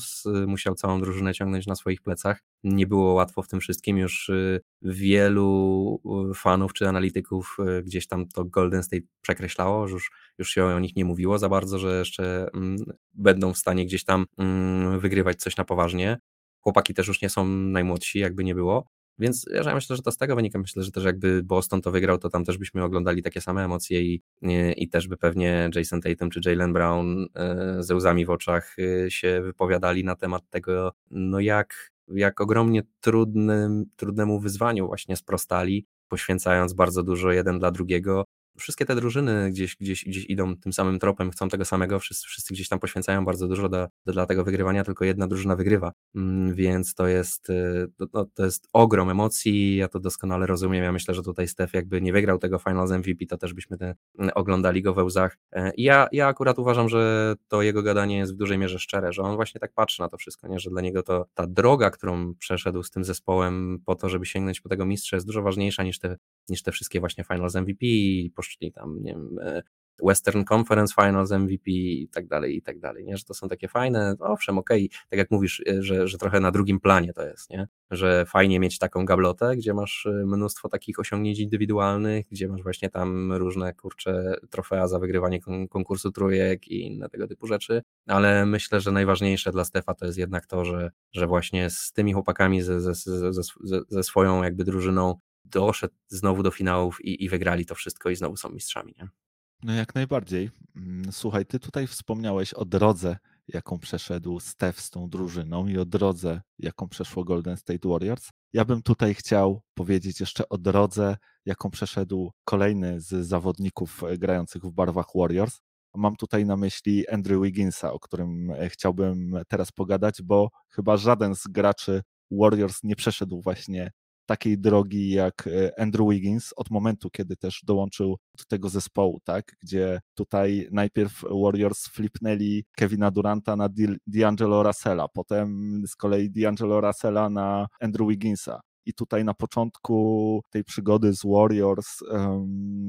[0.47, 4.61] musiał całą drużynę ciągnąć na swoich plecach, nie było łatwo w tym wszystkim, już y,
[4.81, 6.01] wielu
[6.35, 10.79] fanów czy analityków y, gdzieś tam to Golden State przekreślało, że już, już się o
[10.79, 12.77] nich nie mówiło za bardzo, że jeszcze mm,
[13.13, 16.17] będą w stanie gdzieś tam mm, wygrywać coś na poważnie,
[16.59, 18.87] chłopaki też już nie są najmłodsi, jakby nie było,
[19.19, 20.59] więc ja myślę, że to z tego wynika.
[20.59, 24.01] Myślę, że też jakby Boston to wygrał, to tam też byśmy oglądali takie same emocje
[24.01, 24.21] i,
[24.77, 29.11] i też by pewnie Jason Tatum czy Jalen Brown e, ze łzami w oczach e,
[29.11, 36.73] się wypowiadali na temat tego, no jak, jak ogromnie trudnym, trudnemu wyzwaniu właśnie sprostali, poświęcając
[36.73, 38.25] bardzo dużo jeden dla drugiego
[38.61, 42.53] wszystkie te drużyny gdzieś, gdzieś, gdzieś idą tym samym tropem, chcą tego samego, wszyscy, wszyscy
[42.53, 46.55] gdzieś tam poświęcają bardzo dużo do, do, dla tego wygrywania, tylko jedna drużyna wygrywa, mm,
[46.55, 47.87] więc to jest, y,
[48.35, 52.13] to, jest ogrom emocji, ja to doskonale rozumiem, ja myślę, że tutaj Steph jakby nie
[52.13, 55.37] wygrał tego Finals MVP, to też byśmy te, mm, oglądali go we łzach.
[55.51, 59.21] E, ja, ja akurat uważam, że to jego gadanie jest w dużej mierze szczere, że
[59.21, 60.59] on właśnie tak patrzy na to wszystko, nie?
[60.59, 64.61] że dla niego to ta droga, którą przeszedł z tym zespołem po to, żeby sięgnąć
[64.61, 66.17] po tego mistrza jest dużo ważniejsza niż te,
[66.49, 69.61] niż te wszystkie właśnie Finals MVP i poszli tam, nie wiem, e,
[70.03, 73.17] Western Conference Finals MVP i tak dalej, i tak dalej, nie?
[73.17, 76.39] że to są takie fajne, owszem, okej, okay, tak jak mówisz, e, że, że trochę
[76.39, 77.67] na drugim planie to jest, nie?
[77.91, 82.89] że fajnie mieć taką gablotę, gdzie masz e, mnóstwo takich osiągnięć indywidualnych, gdzie masz właśnie
[82.89, 88.81] tam różne, kurcze, trofea za wygrywanie konkursu trójek i inne tego typu rzeczy, ale myślę,
[88.81, 92.81] że najważniejsze dla Stefa to jest jednak to, że, że właśnie z tymi chłopakami, ze,
[92.81, 92.93] ze,
[93.31, 98.15] ze, ze swoją jakby drużyną doszedł znowu do finałów i, i wygrali to wszystko i
[98.15, 99.07] znowu są mistrzami, nie?
[99.63, 100.49] No jak najbardziej.
[100.75, 105.85] Mm, słuchaj, ty tutaj wspomniałeś o drodze, jaką przeszedł Steph z tą drużyną i o
[105.85, 108.29] drodze, jaką przeszło Golden State Warriors.
[108.53, 114.61] Ja bym tutaj chciał powiedzieć jeszcze o drodze, jaką przeszedł kolejny z zawodników e, grających
[114.63, 115.59] w barwach Warriors.
[115.95, 121.35] Mam tutaj na myśli Andrew Wigginsa, o którym e, chciałbym teraz pogadać, bo chyba żaden
[121.35, 122.01] z graczy
[122.31, 123.91] Warriors nie przeszedł właśnie
[124.31, 129.55] takiej drogi jak e, Andrew Wiggins od momentu, kiedy też dołączył do tego zespołu, tak?
[129.63, 133.69] Gdzie tutaj najpierw Warriors flipnęli Kevina Duranta na
[134.09, 138.61] D'Angelo Russella, potem z kolei D'Angelo Russella na Andrew Wigginsa.
[138.85, 141.99] I tutaj na początku tej przygody z Warriors,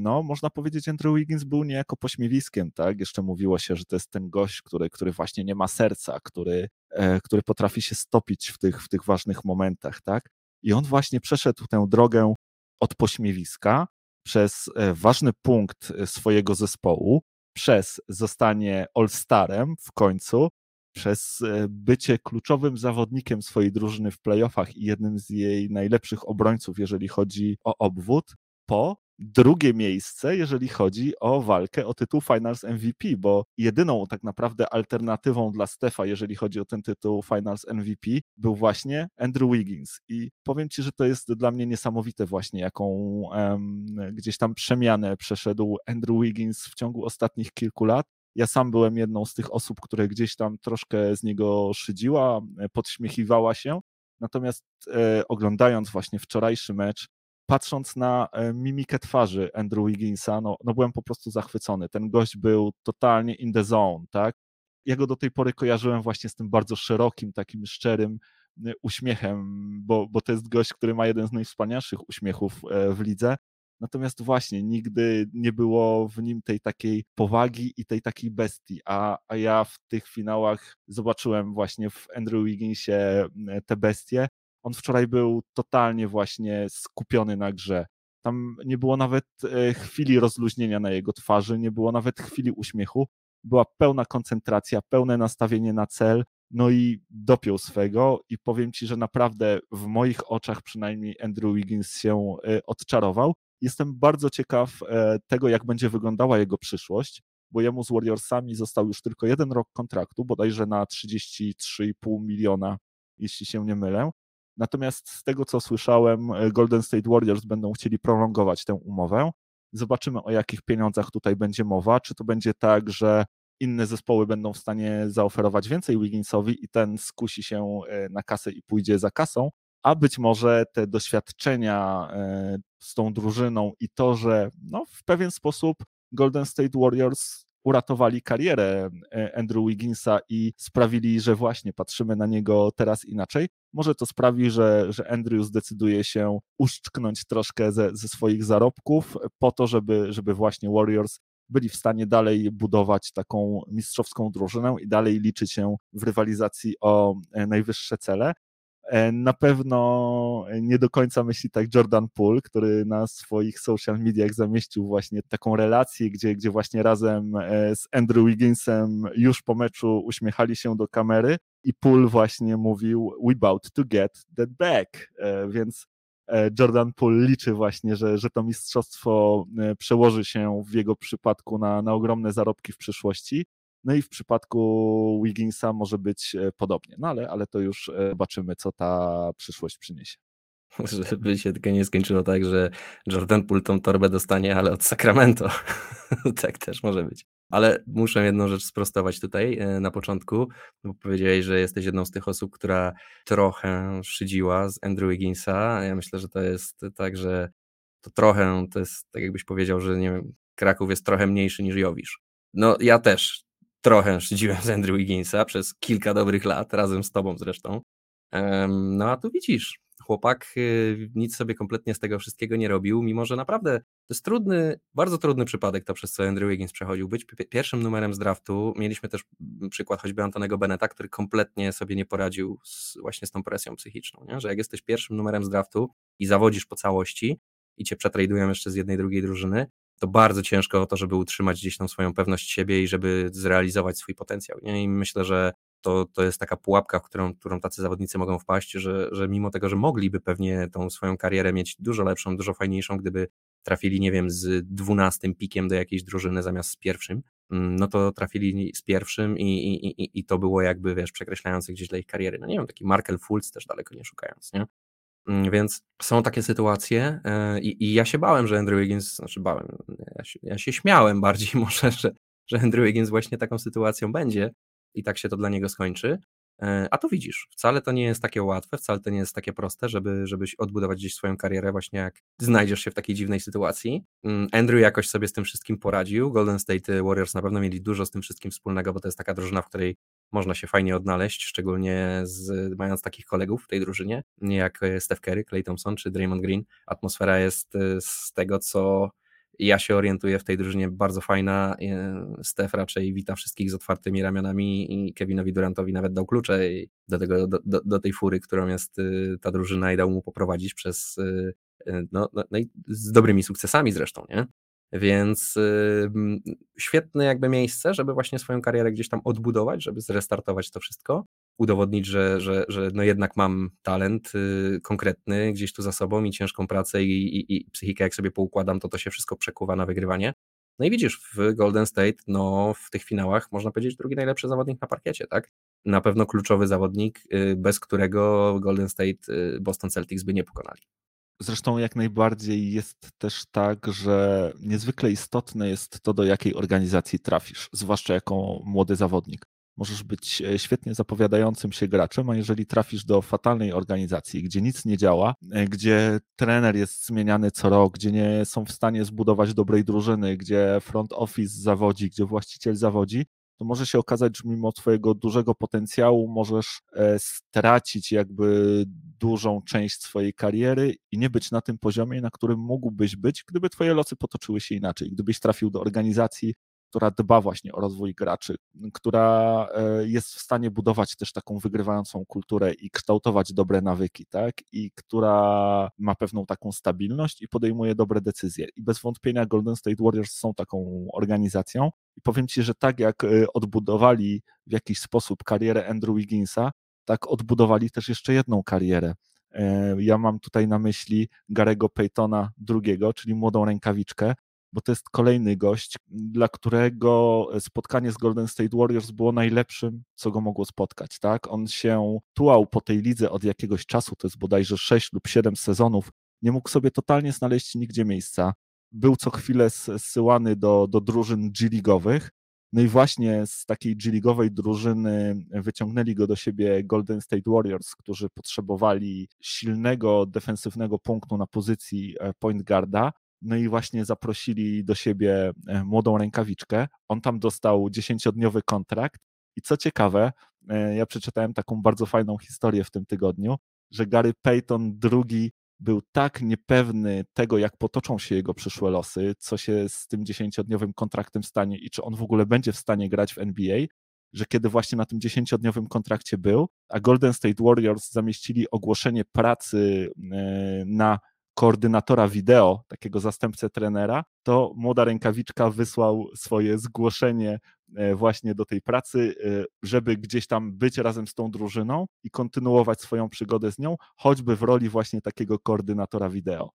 [0.05, 3.01] no można powiedzieć, Andrew Wiggins był niejako pośmiewiskiem, tak?
[3.01, 6.69] Jeszcze mówiło się, że to jest ten gość, który, który właśnie nie ma serca, który,
[6.91, 10.29] e, który potrafi się stopić w tych, w tych ważnych momentach, tak?
[10.63, 12.35] I on właśnie przeszedł tę drogę
[12.81, 13.87] od pośmiewiska
[14.27, 17.23] przez e, ważny punkt e, swojego zespołu,
[17.57, 20.49] przez zostanie All-Starem w końcu,
[20.95, 26.79] przez e, bycie kluczowym zawodnikiem swojej drużyny w playoffach i jednym z jej najlepszych obrońców,
[26.79, 28.35] jeżeli chodzi o obwód,
[28.67, 34.73] po drugie miejsce, jeżeli chodzi o walkę o tytuł Finals MVP, bo jedyną tak naprawdę
[34.75, 40.01] alternatywą dla Stefa, jeżeli chodzi o ten tytuł Finals MVP, był właśnie Andrew Wiggins.
[40.09, 43.23] I powiem Ci, że to jest dla mnie niesamowite właśnie, jaką
[44.13, 48.07] gdzieś tam przemianę przeszedł Andrew Wiggins w ciągu ostatnich kilku lat.
[48.35, 52.41] Ja sam byłem jedną z tych osób, które gdzieś tam troszkę z niego szydziła,
[52.73, 53.81] podśmiechiwała się.
[54.21, 54.65] Natomiast
[54.95, 57.09] e, oglądając właśnie wczorajszy mecz,
[57.53, 61.89] patrząc na e, mimikę twarzy Andrew Wigginsa, no, no byłem po prostu zachwycony.
[61.89, 64.37] Ten gość był totalnie in the zone, tak?
[64.87, 68.19] Ja go do tej pory kojarzyłem właśnie z tym bardzo szerokim, takim szczerym
[68.67, 73.01] e, uśmiechem, bo, bo to jest gość, który ma jeden z najwspanialszych uśmiechów e, w
[73.01, 73.37] lidze.
[73.81, 79.19] Natomiast właśnie nigdy nie było w nim tej takiej powagi i tej takiej bestii, a,
[79.29, 82.93] a ja w tych finałach zobaczyłem właśnie w Andrew Wigginsie
[83.67, 84.29] te bestie
[84.63, 87.87] on wczoraj był totalnie właśnie skupiony na grze.
[88.25, 93.09] Tam nie było nawet e, chwili rozluźnienia na jego twarzy, nie było nawet chwili uśmiechu.
[93.45, 98.97] Była pełna koncentracja, pełne nastawienie na cel, no i dopiął swego i powiem Ci, że
[98.97, 103.35] naprawdę w moich oczach przynajmniej Andrew Wiggins się e, odczarował.
[103.61, 108.87] Jestem bardzo ciekaw e, tego, jak będzie wyglądała jego przyszłość, bo jemu z Warriorsami został
[108.87, 112.79] już tylko jeden rok kontraktu, bodajże na 33,5 miliona,
[113.19, 114.11] jeśli się nie mylę.
[114.57, 119.31] Natomiast z tego, co słyszałem, e, Golden State Warriors będą chcieli prolongować tę umowę.
[119.73, 122.01] Zobaczymy, o jakich pieniądzach tutaj będzie mowa.
[122.01, 123.25] Czy to będzie tak, że
[123.61, 128.53] inne zespoły będą w stanie zaoferować więcej Wigginsowi i ten skusi się e, na kasę
[128.53, 129.51] i pójdzie za kasą,
[129.83, 135.31] a być może te doświadczenia e, z tą drużyną i to, że no, w pewien
[135.31, 135.77] sposób
[136.13, 138.91] Golden State Warriors uratowali karierę
[139.35, 143.49] Andrew Wigginsa i sprawili, że właśnie patrzymy na niego teraz inaczej.
[143.73, 149.53] Może to sprawi, że, że Andrew zdecyduje się uszczknąć troszkę ze, ze swoich zarobków po
[149.53, 151.19] to, żeby, żeby właśnie Warriors
[151.49, 157.15] byli w stanie dalej budować taką mistrzowską drużynę i dalej liczyć się w rywalizacji o
[157.33, 158.33] e, najwyższe cele.
[158.85, 164.35] E, na pewno nie do końca myśli tak Jordan Poole, który na swoich social mediach
[164.35, 170.03] zamieścił właśnie taką relację, gdzie, gdzie właśnie razem e, z Andrew Wigginsem już po meczu
[170.05, 175.49] uśmiechali się do kamery i Poole właśnie mówił we about to get that back, e,
[175.49, 175.87] więc
[176.59, 179.45] Jordan Poole liczy właśnie, że, że to mistrzostwo
[179.79, 183.47] przełoży się w jego przypadku na, na ogromne zarobki w przyszłości.
[183.85, 188.09] No i w przypadku Wigginsa może być e, podobnie, no ale, ale to już e,
[188.09, 190.19] zobaczymy, co ta przyszłość przyniesie.
[191.11, 192.71] Żeby się tylko nie skończyło tak, że
[193.07, 195.51] Jordan Poole tą torbę dostanie, ale od Sacramento.
[196.43, 197.27] tak też może być.
[197.53, 200.49] Ale muszę jedną rzecz sprostować tutaj e, na początku,
[200.85, 202.93] bo powiedziałeś, że jesteś jedną z tych osób, która
[203.25, 205.85] trochę szydziła z Andrew Wigginsa.
[205.85, 207.51] Ja myślę, że to jest tak, że
[208.01, 211.77] to trochę, to jest tak jakbyś powiedział, że nie wiem, Kraków jest trochę mniejszy niż
[211.77, 212.19] Jowisz.
[212.55, 213.45] No ja też
[213.81, 217.81] trochę szydziłem z Andrew Wigginsa przez kilka dobrych lat, razem z tobą zresztą.
[218.69, 223.27] No a tu widzisz, chłopak y, nic sobie kompletnie z tego wszystkiego nie robił, mimo
[223.27, 227.09] że naprawdę to jest trudny, bardzo trudny przypadek to, przez co Andrew Wiggins przechodził.
[227.09, 229.25] Być pierwszym numerem z draftu, mieliśmy też
[229.71, 234.25] przykład choćby Antonego Beneta, który kompletnie sobie nie poradził z, właśnie z tą presją psychiczną,
[234.29, 234.41] nie?
[234.41, 237.41] że jak jesteś pierwszym numerem z draftu i zawodzisz po całości
[237.77, 239.67] i cię przetradują jeszcze z jednej, drugiej drużyny,
[240.01, 243.99] to bardzo ciężko o to, żeby utrzymać gdzieś tą swoją pewność siebie i żeby zrealizować
[243.99, 244.59] swój potencjał.
[244.63, 244.83] Nie?
[244.83, 248.71] I myślę, że to, to jest taka pułapka, w którą, którą tacy zawodnicy mogą wpaść,
[248.71, 252.97] że, że mimo tego, że mogliby pewnie tą swoją karierę mieć dużo lepszą, dużo fajniejszą,
[252.97, 253.29] gdyby
[253.63, 258.13] trafili, nie wiem, z dwunastym pikiem do jakiejś drużyny zamiast z pierwszym, mm, no to
[258.13, 262.07] trafili z pierwszym i, i, i, i to było jakby, wiesz, przekreślające gdzieś dla ich
[262.07, 262.39] kariery.
[262.39, 264.67] No nie wiem, taki Markel Fultz też daleko nie szukając, nie?
[265.29, 269.41] Mm, więc są takie sytuacje e, i, i, ja się bałem, że Andrew Wiggins, znaczy
[269.41, 269.69] bałem,
[270.17, 272.13] ja się, ja się śmiałem bardziej może, że,
[272.47, 274.51] że Andrew Wiggins właśnie taką sytuacją będzie
[274.95, 276.19] i tak się to dla niego skończy.
[276.63, 279.53] E, a to widzisz, wcale to nie jest takie łatwe, wcale to nie jest takie
[279.53, 284.05] proste, żeby, żebyś odbudować gdzieś swoją karierę, właśnie jak znajdziesz się w takiej dziwnej sytuacji.
[284.25, 286.33] Mm, Andrew jakoś sobie z tym wszystkim poradził.
[286.33, 289.35] Golden State Warriors na pewno mieli dużo z tym wszystkim wspólnego, bo to jest taka
[289.35, 289.97] drużyna, w której
[290.33, 295.21] można się fajnie odnaleźć, szczególnie z, mając takich kolegów w tej drużynie, jak e, Steph
[295.21, 296.65] Curry, Clay Thompson czy Draymond Green.
[296.87, 299.11] Atmosfera jest e, z tego, co
[299.59, 301.77] ja się orientuję w tej drużynie bardzo fajna.
[301.81, 306.61] E, Steph raczej wita wszystkich z otwartymi ramionami i Kevinowi Durantowi nawet dał klucze
[307.09, 308.97] do, tego, do, do, do tej fury, którą jest
[309.41, 311.17] ta drużyna i dał mu poprowadzić przez
[312.13, 314.47] no, no, no i z dobrymi sukcesami zresztą, nie?
[314.93, 315.55] Więc
[316.79, 321.25] świetne jakby miejsce, żeby właśnie swoją karierę gdzieś tam odbudować, żeby zrestartować to wszystko,
[321.63, 326.31] udowodnić, że, że, że no jednak mam talent yy, konkretny gdzieś tu za sobą i
[326.31, 329.87] ciężką pracę i, i, i psychikę jak sobie poukładam, to to się wszystko przekuwa na
[329.87, 330.35] wygrywanie.
[330.79, 334.81] No i widzisz, w Golden State, no w tych finałach można powiedzieć drugi najlepszy zawodnik
[334.81, 335.51] na parkiecie, tak?
[335.85, 340.83] Na pewno kluczowy zawodnik, y, bez którego Golden State y, Boston Celtics by nie pokonali.
[341.41, 347.69] Zresztą jak najbardziej jest też tak, że niezwykle istotne jest to, do jakiej organizacji trafisz,
[347.73, 349.47] zwłaszcza jako młody zawodnik.
[349.77, 354.85] Możesz być e, świetnie zapowiadającym się graczem, a jeżeli trafisz do fatalnej organizacji, gdzie nic
[354.85, 359.55] nie działa, e, gdzie trener jest zmieniany co rok, gdzie nie są w stanie zbudować
[359.55, 363.27] dobrej drużyny, gdzie front office zawodzi, gdzie właściciel zawodzi,
[363.63, 368.85] to może się okazać, że mimo Twojego dużego potencjału możesz e, stracić jakby
[369.21, 373.71] dużą część swojej kariery i nie być na tym poziomie, na którym mógłbyś być, gdyby
[373.71, 376.55] Twoje losy potoczyły się inaczej, gdybyś trafił do organizacji,
[376.93, 378.57] która dba właśnie o rozwój graczy,
[378.93, 384.55] która e, jest w stanie budować też taką wygrywającą kulturę i kształtować dobre nawyki, tak?
[384.73, 388.67] I która ma pewną taką stabilność i podejmuje dobre decyzje.
[388.77, 391.91] I bez wątpienia Golden State Warriors są taką organizacją.
[392.17, 396.71] I powiem Ci, że tak jak e, odbudowali w jakiś sposób karierę Andrew Wigginsa,
[397.05, 399.15] tak odbudowali też jeszcze jedną karierę.
[399.53, 404.35] E, ja mam tutaj na myśli Garego Paytona II, czyli młodą rękawiczkę,
[404.73, 410.31] bo to jest kolejny gość, dla którego spotkanie z Golden State Warriors było najlepszym, co
[410.31, 411.19] go mogło spotkać.
[411.19, 411.53] Tak?
[411.53, 415.57] On się tułał po tej lidze od jakiegoś czasu, to jest bodajże 6 lub 7
[415.57, 416.11] sezonów,
[416.43, 418.55] nie mógł sobie totalnie znaleźć nigdzie miejsca.
[418.93, 422.31] Był co chwilę zsyłany do, do drużyn G-ligowych,
[422.73, 428.29] no i właśnie z takiej G-ligowej drużyny wyciągnęli go do siebie Golden State Warriors, którzy
[428.31, 433.13] potrzebowali silnego defensywnego punktu na pozycji e, point guarda.
[433.43, 436.89] No i właśnie zaprosili do siebie e, młodą rękawiczkę.
[437.09, 439.21] On tam dostał dziesięciodniowy kontrakt.
[439.57, 440.33] I co ciekawe,
[440.69, 443.57] e, ja przeczytałem taką bardzo fajną historię w tym tygodniu,
[443.91, 449.57] że Gary Payton II był tak niepewny tego, jak potoczą się jego przyszłe losy, co
[449.57, 453.35] się z tym dziesięciodniowym kontraktem stanie i czy on w ogóle będzie w stanie grać
[453.35, 453.87] w NBA,
[454.33, 460.11] że kiedy właśnie na tym dziesięciodniowym kontrakcie był, a Golden State Warriors zamieścili ogłoszenie pracy
[460.33, 461.19] e, na
[461.55, 467.61] koordynatora wideo, takiego zastępcę trenera, to młoda rękawiczka wysłał swoje zgłoszenie
[467.97, 472.31] e, właśnie do tej pracy, e, żeby gdzieś tam być razem z tą drużyną i
[472.31, 476.71] kontynuować swoją przygodę z nią, choćby w roli właśnie takiego koordynatora wideo.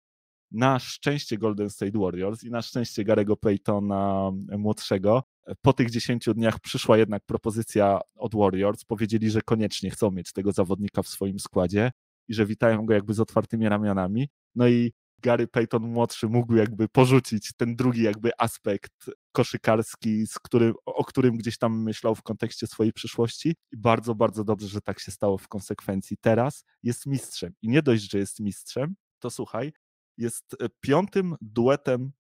[0.52, 5.24] Na szczęście Golden State Warriors i na szczęście Garego Paytona młodszego,
[5.62, 8.86] po tych 10 dniach przyszła jednak propozycja od Warriors.
[8.86, 11.92] Powiedzieli, że koniecznie chcą mieć tego zawodnika w swoim składzie
[12.28, 14.30] i że witają go jakby z otwartymi ramionami.
[14.56, 14.93] No i
[15.24, 21.38] Gary Payton młodszy mógł jakby porzucić ten drugi jakby aspekt koszykarski, z którym, o którym
[21.38, 25.38] gdzieś tam myślał w kontekście swojej przyszłości i bardzo, bardzo dobrze, że tak się stało
[25.38, 26.18] w konsekwencji.
[26.22, 29.74] Teraz jest mistrzem i nie dość, że jest mistrzem, to słuchaj,
[30.18, 32.12] jest e, piątym duetem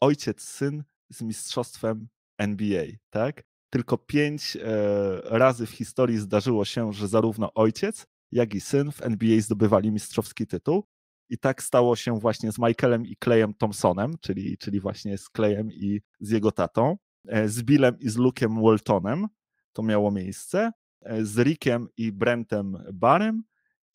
[0.00, 2.08] ojciec-syn z mistrzostwem
[2.38, 3.42] NBA, tak?
[3.70, 4.60] Tylko pięć e,
[5.24, 10.46] razy w historii zdarzyło się, że zarówno ojciec, jak i syn w NBA zdobywali mistrzowski
[10.46, 10.84] tytuł.
[11.28, 15.72] I tak stało się właśnie z Michaelem i Clayem Thompsonem, czyli, czyli właśnie z Clayem
[15.72, 16.96] i z jego tatą,
[17.28, 19.26] e, z Billem i z Luke'em Waltonem,
[19.72, 20.72] to miało miejsce,
[21.02, 23.42] e, z Rickiem i Brentem Barem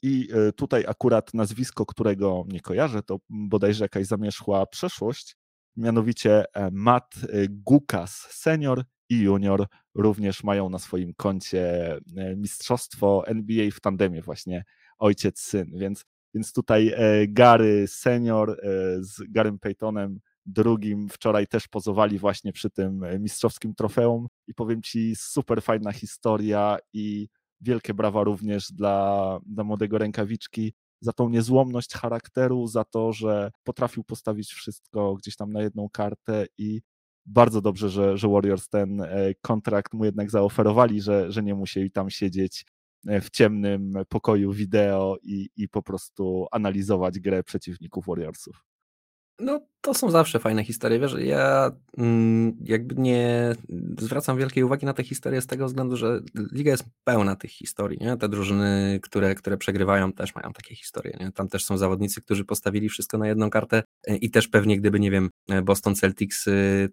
[0.03, 5.37] i e, tutaj akurat nazwisko, którego nie kojarzę, to bodajże jakaś zamierzchła przeszłość,
[5.77, 7.15] mianowicie Matt
[7.49, 11.97] Gukas senior i junior również mają na swoim koncie
[12.37, 14.63] mistrzostwo NBA w tandemie właśnie
[14.99, 18.55] ojciec-syn, więc więc tutaj e, Gary senior e,
[18.99, 24.27] z Garym Paytonem drugim wczoraj też pozowali właśnie przy tym e, mistrzowskim trofeum.
[24.47, 27.27] I powiem Ci, super fajna historia i
[27.61, 34.03] wielkie brawa również dla, dla młodego rękawiczki za tą niezłomność charakteru, za to, że potrafił
[34.03, 36.81] postawić wszystko gdzieś tam na jedną kartę i
[37.25, 39.01] bardzo dobrze, że, że Warriors ten
[39.41, 42.65] kontrakt mu jednak zaoferowali, że, że nie musieli tam siedzieć
[43.05, 48.63] w ciemnym pokoju wideo i, i po prostu analizować grę przeciwników Warriorsów.
[49.41, 50.99] No, to są zawsze fajne historie.
[50.99, 53.55] Wiesz, ja mm, jakby nie
[53.99, 56.19] zwracam wielkiej uwagi na te historie z tego względu, że
[56.51, 57.97] liga jest pełna tych historii.
[58.01, 58.17] Nie?
[58.17, 61.17] Te drużyny, które, które przegrywają, też mają takie historie.
[61.19, 61.31] Nie?
[61.31, 64.99] Tam też są zawodnicy, którzy postawili wszystko na jedną kartę e, i też pewnie, gdyby,
[64.99, 66.45] nie wiem, e, Boston Celtics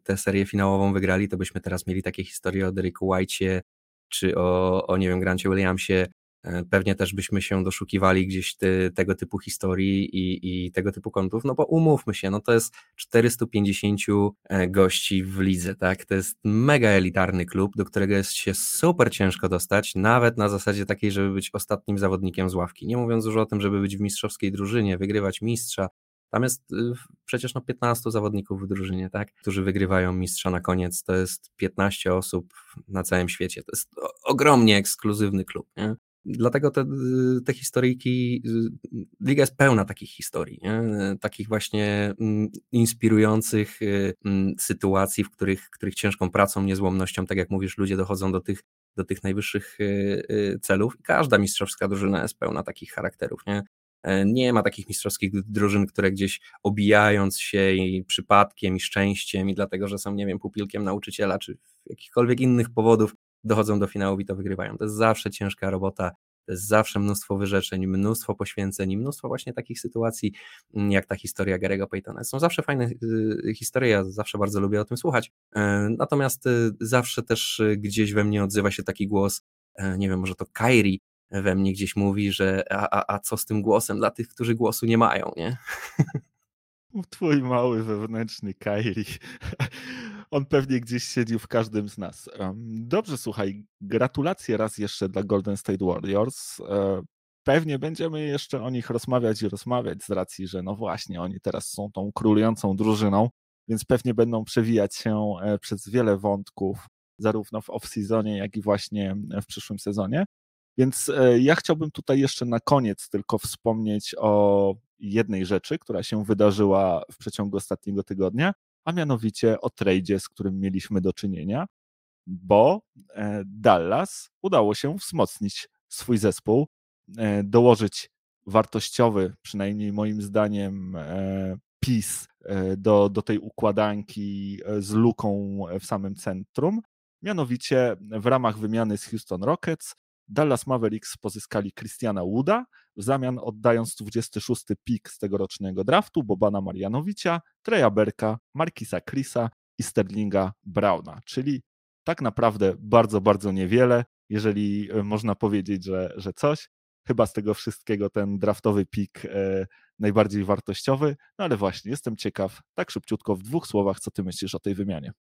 [0.03, 3.61] tę serię finałową wygrali, to byśmy teraz mieli takie historie o Dereku White'cie,
[4.09, 6.07] czy o, o nie wiem, Grancie Williamsie,
[6.45, 8.57] E, pewnie też byśmy się doszukiwali gdzieś
[8.95, 12.75] tego typu historii i, i, tego typu kontów, no bo umówmy się, no to jest
[12.97, 14.01] 450
[14.49, 16.05] e, gości w lidze, tak?
[16.05, 20.87] To jest mega elitarny klub, do którego jest się super ciężko dostać, nawet na zasadzie
[20.87, 22.87] takiej, żeby być ostatnim zawodnikiem z ławki.
[22.87, 25.89] Nie mówiąc już o tym, żeby być w mistrzowskiej drużynie, wygrywać mistrza,
[26.31, 26.93] tam jest y,
[27.25, 29.35] przecież no 15 zawodników w drużynie, tak?
[29.35, 31.03] którzy wygrywają mistrza na koniec.
[31.03, 32.55] To jest 15 osób
[32.89, 33.63] na całym świecie.
[33.63, 33.89] To jest
[34.25, 35.69] ogromnie ekskluzywny klub.
[35.77, 35.97] Nie?
[36.25, 36.87] Dlatego te,
[37.45, 38.43] te historyjki,
[39.21, 40.83] liga jest pełna takich historii, nie?
[41.21, 47.51] takich właśnie mm, inspirujących y, mm, sytuacji, w których, których ciężką pracą, niezłomnością, tak jak
[47.51, 48.63] mówisz, ludzie dochodzą do tych,
[48.97, 49.85] do tych najwyższych y,
[50.31, 50.97] y, celów.
[51.01, 53.41] I każda mistrzowska drużyna jest pełna takich charakterów.
[53.47, 53.63] Nie?
[54.03, 59.55] E, nie ma takich mistrzowskich drużyn, które gdzieś obijając się i przypadkiem i szczęściem i
[59.55, 64.25] dlatego, że są, nie wiem, pupilkiem nauczyciela czy jakichkolwiek innych powodów dochodzą do finału i
[64.25, 64.79] to wygrywają.
[64.79, 66.11] To jest zawsze ciężka robota,
[66.49, 70.33] to jest zawsze mnóstwo wyrzeczeń, mnóstwo poświęceń, mnóstwo właśnie takich sytuacji,
[70.75, 72.25] mm, jak ta historia Garego Paytona.
[72.25, 72.91] Są zawsze fajne
[73.49, 77.77] y, historie, ja zawsze bardzo lubię o tym słuchać, e, natomiast y, zawsze też y,
[77.77, 79.43] gdzieś we mnie odzywa się taki głos,
[79.75, 83.37] e, nie wiem, może to Kairi we mnie gdzieś mówi, że a, a, a co
[83.37, 85.57] z tym głosem dla tych, którzy głosu nie mają, nie?
[87.11, 89.05] Twój mały wewnętrzny Kairi.
[90.31, 92.31] On pewnie gdzieś siedził w każdym z nas.
[92.71, 96.61] Dobrze, słuchaj, gratulacje raz jeszcze dla Golden State Warriors.
[96.61, 97.03] E,
[97.45, 101.69] pewnie będziemy jeszcze o nich rozmawiać i rozmawiać z racji, że no właśnie, oni teraz
[101.69, 103.31] są tą królującą drużyną,
[103.69, 106.87] więc pewnie będą przewijać się e, przez wiele wątków,
[107.19, 110.25] zarówno w off-seasonie, jak i właśnie w przyszłym sezonie.
[110.79, 116.25] Więc e, ja chciałbym tutaj jeszcze na koniec tylko wspomnieć o jednej rzeczy, która się
[116.25, 118.53] wydarzyła w przeciągu ostatniego tygodnia,
[118.85, 121.67] a mianowicie o tradzie, z którym mieliśmy do czynienia,
[122.27, 122.81] bo
[123.15, 126.67] e, Dallas udało się wzmocnić swój zespół,
[127.19, 128.11] e, dołożyć
[128.47, 130.97] wartościowy, przynajmniej moim zdaniem,
[131.81, 132.29] PiS
[132.77, 136.81] do, do tej układanki z luką w samym centrum.
[137.23, 139.95] Mianowicie w ramach wymiany z Houston Rockets
[140.29, 142.65] Dallas Mavericks pozyskali Christiana Wooda,
[142.97, 149.83] w zamian oddając 26 pik z tegorocznego draftu Bobana Marianowicza, Treya Berka, Markisa Chrisa i
[149.83, 151.63] Sterlinga Browna, czyli
[152.05, 156.69] tak naprawdę bardzo, bardzo niewiele, jeżeli e, można powiedzieć, że, że coś.
[157.07, 159.67] Chyba z tego wszystkiego ten draftowy pik e,
[159.99, 164.55] najbardziej wartościowy, no ale właśnie, jestem ciekaw, tak szybciutko w dwóch słowach, co ty myślisz
[164.55, 165.13] o tej wymianie.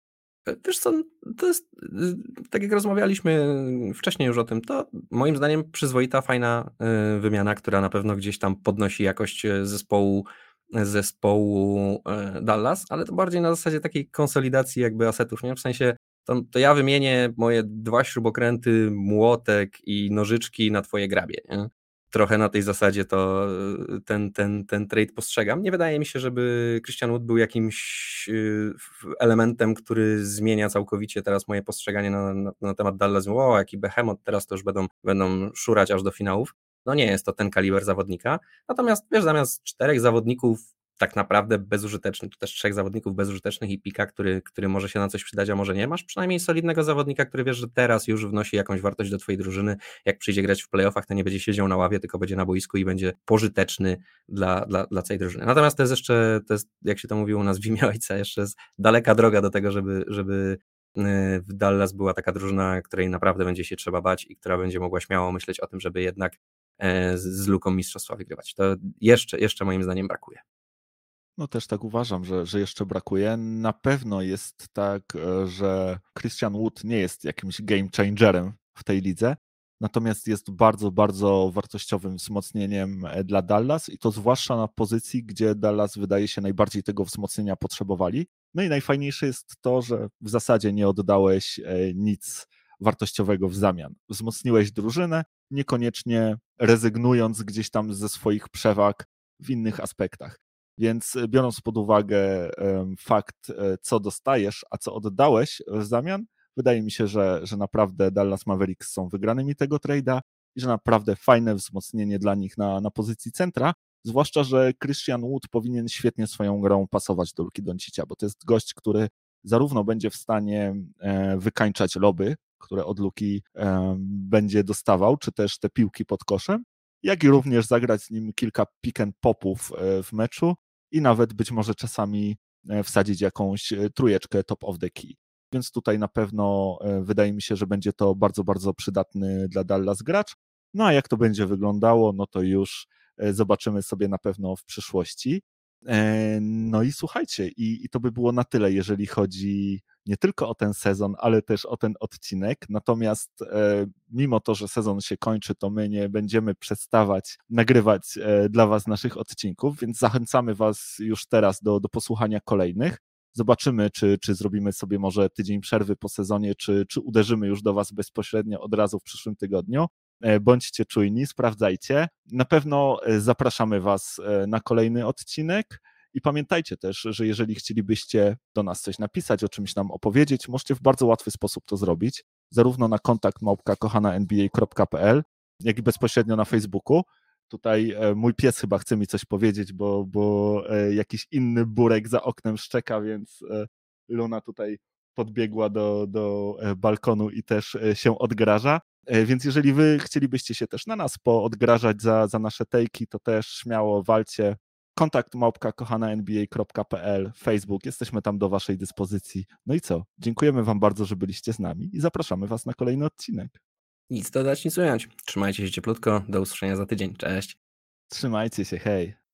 [0.65, 0.93] Wiesz co,
[1.37, 3.55] to jest, y, tak jak rozmawialiśmy
[3.95, 6.71] wcześniej już o tym, to moim zdaniem przyzwoita, fajna
[7.17, 10.25] y, wymiana, która na pewno gdzieś tam podnosi jakość y, zespołu,
[10.73, 12.03] zespołu
[12.41, 15.55] Dallas, ale to bardziej na zasadzie takiej konsolidacji jakby asetów, nie?
[15.55, 21.41] W sensie to, to ja wymienię moje dwa śrubokręty, młotek i nożyczki na twoje grabie,
[21.49, 21.69] nie?
[22.09, 23.47] Trochę na tej zasadzie to
[23.97, 25.61] y, ten, ten, ten trade postrzegam.
[25.61, 28.73] Nie wydaje mi się, żeby Christian Wood był jakimś y,
[29.19, 33.27] elementem, który zmienia całkowicie teraz moje postrzeganie na, na, na temat Dallas.
[33.27, 36.55] O, jaki behemoth, teraz to już będą, będą szurać aż do finałów.
[36.85, 38.39] No nie jest to ten kaliber zawodnika.
[38.69, 44.05] Natomiast wiesz, zamiast czterech zawodników tak naprawdę bezużyteczny, czy też trzech zawodników bezużytecznych i pika,
[44.05, 45.87] który, który może się na coś przydać, a może nie.
[45.87, 49.75] Masz przynajmniej solidnego zawodnika, który wiesz, że teraz już wnosi jakąś wartość do twojej drużyny.
[50.05, 52.77] Jak przyjdzie grać w playoffach, to nie będzie siedział na ławie, tylko będzie na boisku
[52.77, 53.97] i będzie pożyteczny
[54.29, 55.45] dla, dla, dla całej drużyny.
[55.45, 57.65] Natomiast to jest jeszcze, to jest, jak się to mówiło u nas w
[58.17, 60.57] jeszcze jest daleka droga do tego, żeby, żeby
[60.97, 61.01] y,
[61.41, 65.01] w Dallas była taka drużyna, której naprawdę będzie się trzeba bać i która będzie mogła
[65.01, 66.33] śmiało myśleć o tym, żeby jednak
[66.77, 68.53] e, z luką mistrzostwa wygrywać.
[68.53, 70.39] To jeszcze, jeszcze moim zdaniem brakuje.
[71.37, 73.37] No też tak uważam, że, że jeszcze brakuje.
[73.37, 79.01] Na pewno jest tak, e, że Christian Wood nie jest jakimś game changerem w tej
[79.01, 79.35] lidze,
[79.81, 85.55] natomiast jest bardzo, bardzo wartościowym wzmocnieniem e, dla Dallas i to zwłaszcza na pozycji, gdzie
[85.55, 88.27] Dallas wydaje się najbardziej tego wzmocnienia potrzebowali.
[88.53, 92.47] No i najfajniejsze jest to, że w zasadzie nie oddałeś e, nic
[92.79, 93.95] wartościowego w zamian.
[94.09, 99.07] Wzmocniłeś drużynę, niekoniecznie rezygnując gdzieś tam ze swoich przewag
[99.39, 100.46] w innych aspektach.
[100.77, 102.49] Więc e, biorąc pod uwagę
[102.99, 106.25] fakt, e, co dostajesz, a co oddałeś w zamian,
[106.57, 110.19] wydaje mi się, że, że naprawdę Dallas Mavericks są wygranymi tego trade'a
[110.55, 113.73] i że naprawdę fajne wzmocnienie dla nich na, na pozycji centra,
[114.03, 118.45] zwłaszcza, że Christian Wood powinien świetnie swoją grą pasować do Luki Doncicia, bo to jest
[118.45, 119.07] gość, który
[119.43, 123.43] zarówno będzie w stanie e, wykańczać loby, które od Luki
[123.99, 126.63] będzie dostawał, czy też te piłki pod koszem,
[127.03, 129.71] jak i również zagrać z nim kilka pick and popów
[130.03, 130.55] w meczu,
[130.91, 132.37] i nawet być może czasami
[132.69, 135.13] e, wsadzić jakąś e, trójeczkę top of the key.
[135.53, 139.63] Więc tutaj na pewno e, wydaje mi się, że będzie to bardzo, bardzo przydatny dla
[139.63, 140.35] Dallas gracz.
[140.73, 142.87] No a jak to będzie wyglądało, no to już
[143.31, 145.41] zobaczymy sobie na pewno w przyszłości.
[146.41, 150.55] No i słuchajcie, i, i to by było na tyle, jeżeli chodzi nie tylko o
[150.55, 152.65] ten sezon, ale też o ten odcinek.
[152.69, 158.49] Natomiast e, mimo to, że sezon się kończy, to my nie będziemy przestawać nagrywać e,
[158.49, 162.97] dla Was naszych odcinków, więc zachęcamy Was już teraz do, do posłuchania kolejnych.
[163.33, 167.73] Zobaczymy, czy, czy zrobimy sobie może tydzień przerwy po sezonie, czy, czy uderzymy już do
[167.73, 169.85] Was bezpośrednio od razu w przyszłym tygodniu.
[170.21, 172.07] E, bądźcie czujni, sprawdzajcie.
[172.31, 175.81] Na pewno zapraszamy Was na kolejny odcinek.
[176.13, 180.75] I pamiętajcie też, że jeżeli chcielibyście do nas coś napisać, o czymś nam opowiedzieć, możecie
[180.75, 185.23] w bardzo łatwy sposób to zrobić, zarówno na kontakt małpka kochana.nba.pl,
[185.59, 187.03] jak i bezpośrednio na Facebooku.
[187.47, 192.07] Tutaj e, mój pies chyba chce mi coś powiedzieć, bo, bo e, jakiś inny burek
[192.07, 193.65] za oknem szczeka, więc e,
[194.09, 194.77] Luna tutaj
[195.13, 198.81] podbiegła do, do balkonu i też się odgraża.
[199.25, 203.47] Więc jeżeli wy chcielibyście się też na nas poodgrażać za, za nasze tejki, to też
[203.47, 204.55] śmiało walcie
[204.97, 209.45] kontakt małpka kochana.nba.pl, Facebook, jesteśmy tam do waszej dyspozycji.
[209.65, 210.05] No i co?
[210.17, 213.61] Dziękujemy wam bardzo, że byliście z nami i zapraszamy was na kolejny odcinek.
[214.09, 215.09] Nic dodać, nic ująć.
[215.25, 217.15] Trzymajcie się cieplutko, do usłyszenia za tydzień.
[217.15, 217.57] Cześć.
[218.09, 219.26] Trzymajcie się, hej.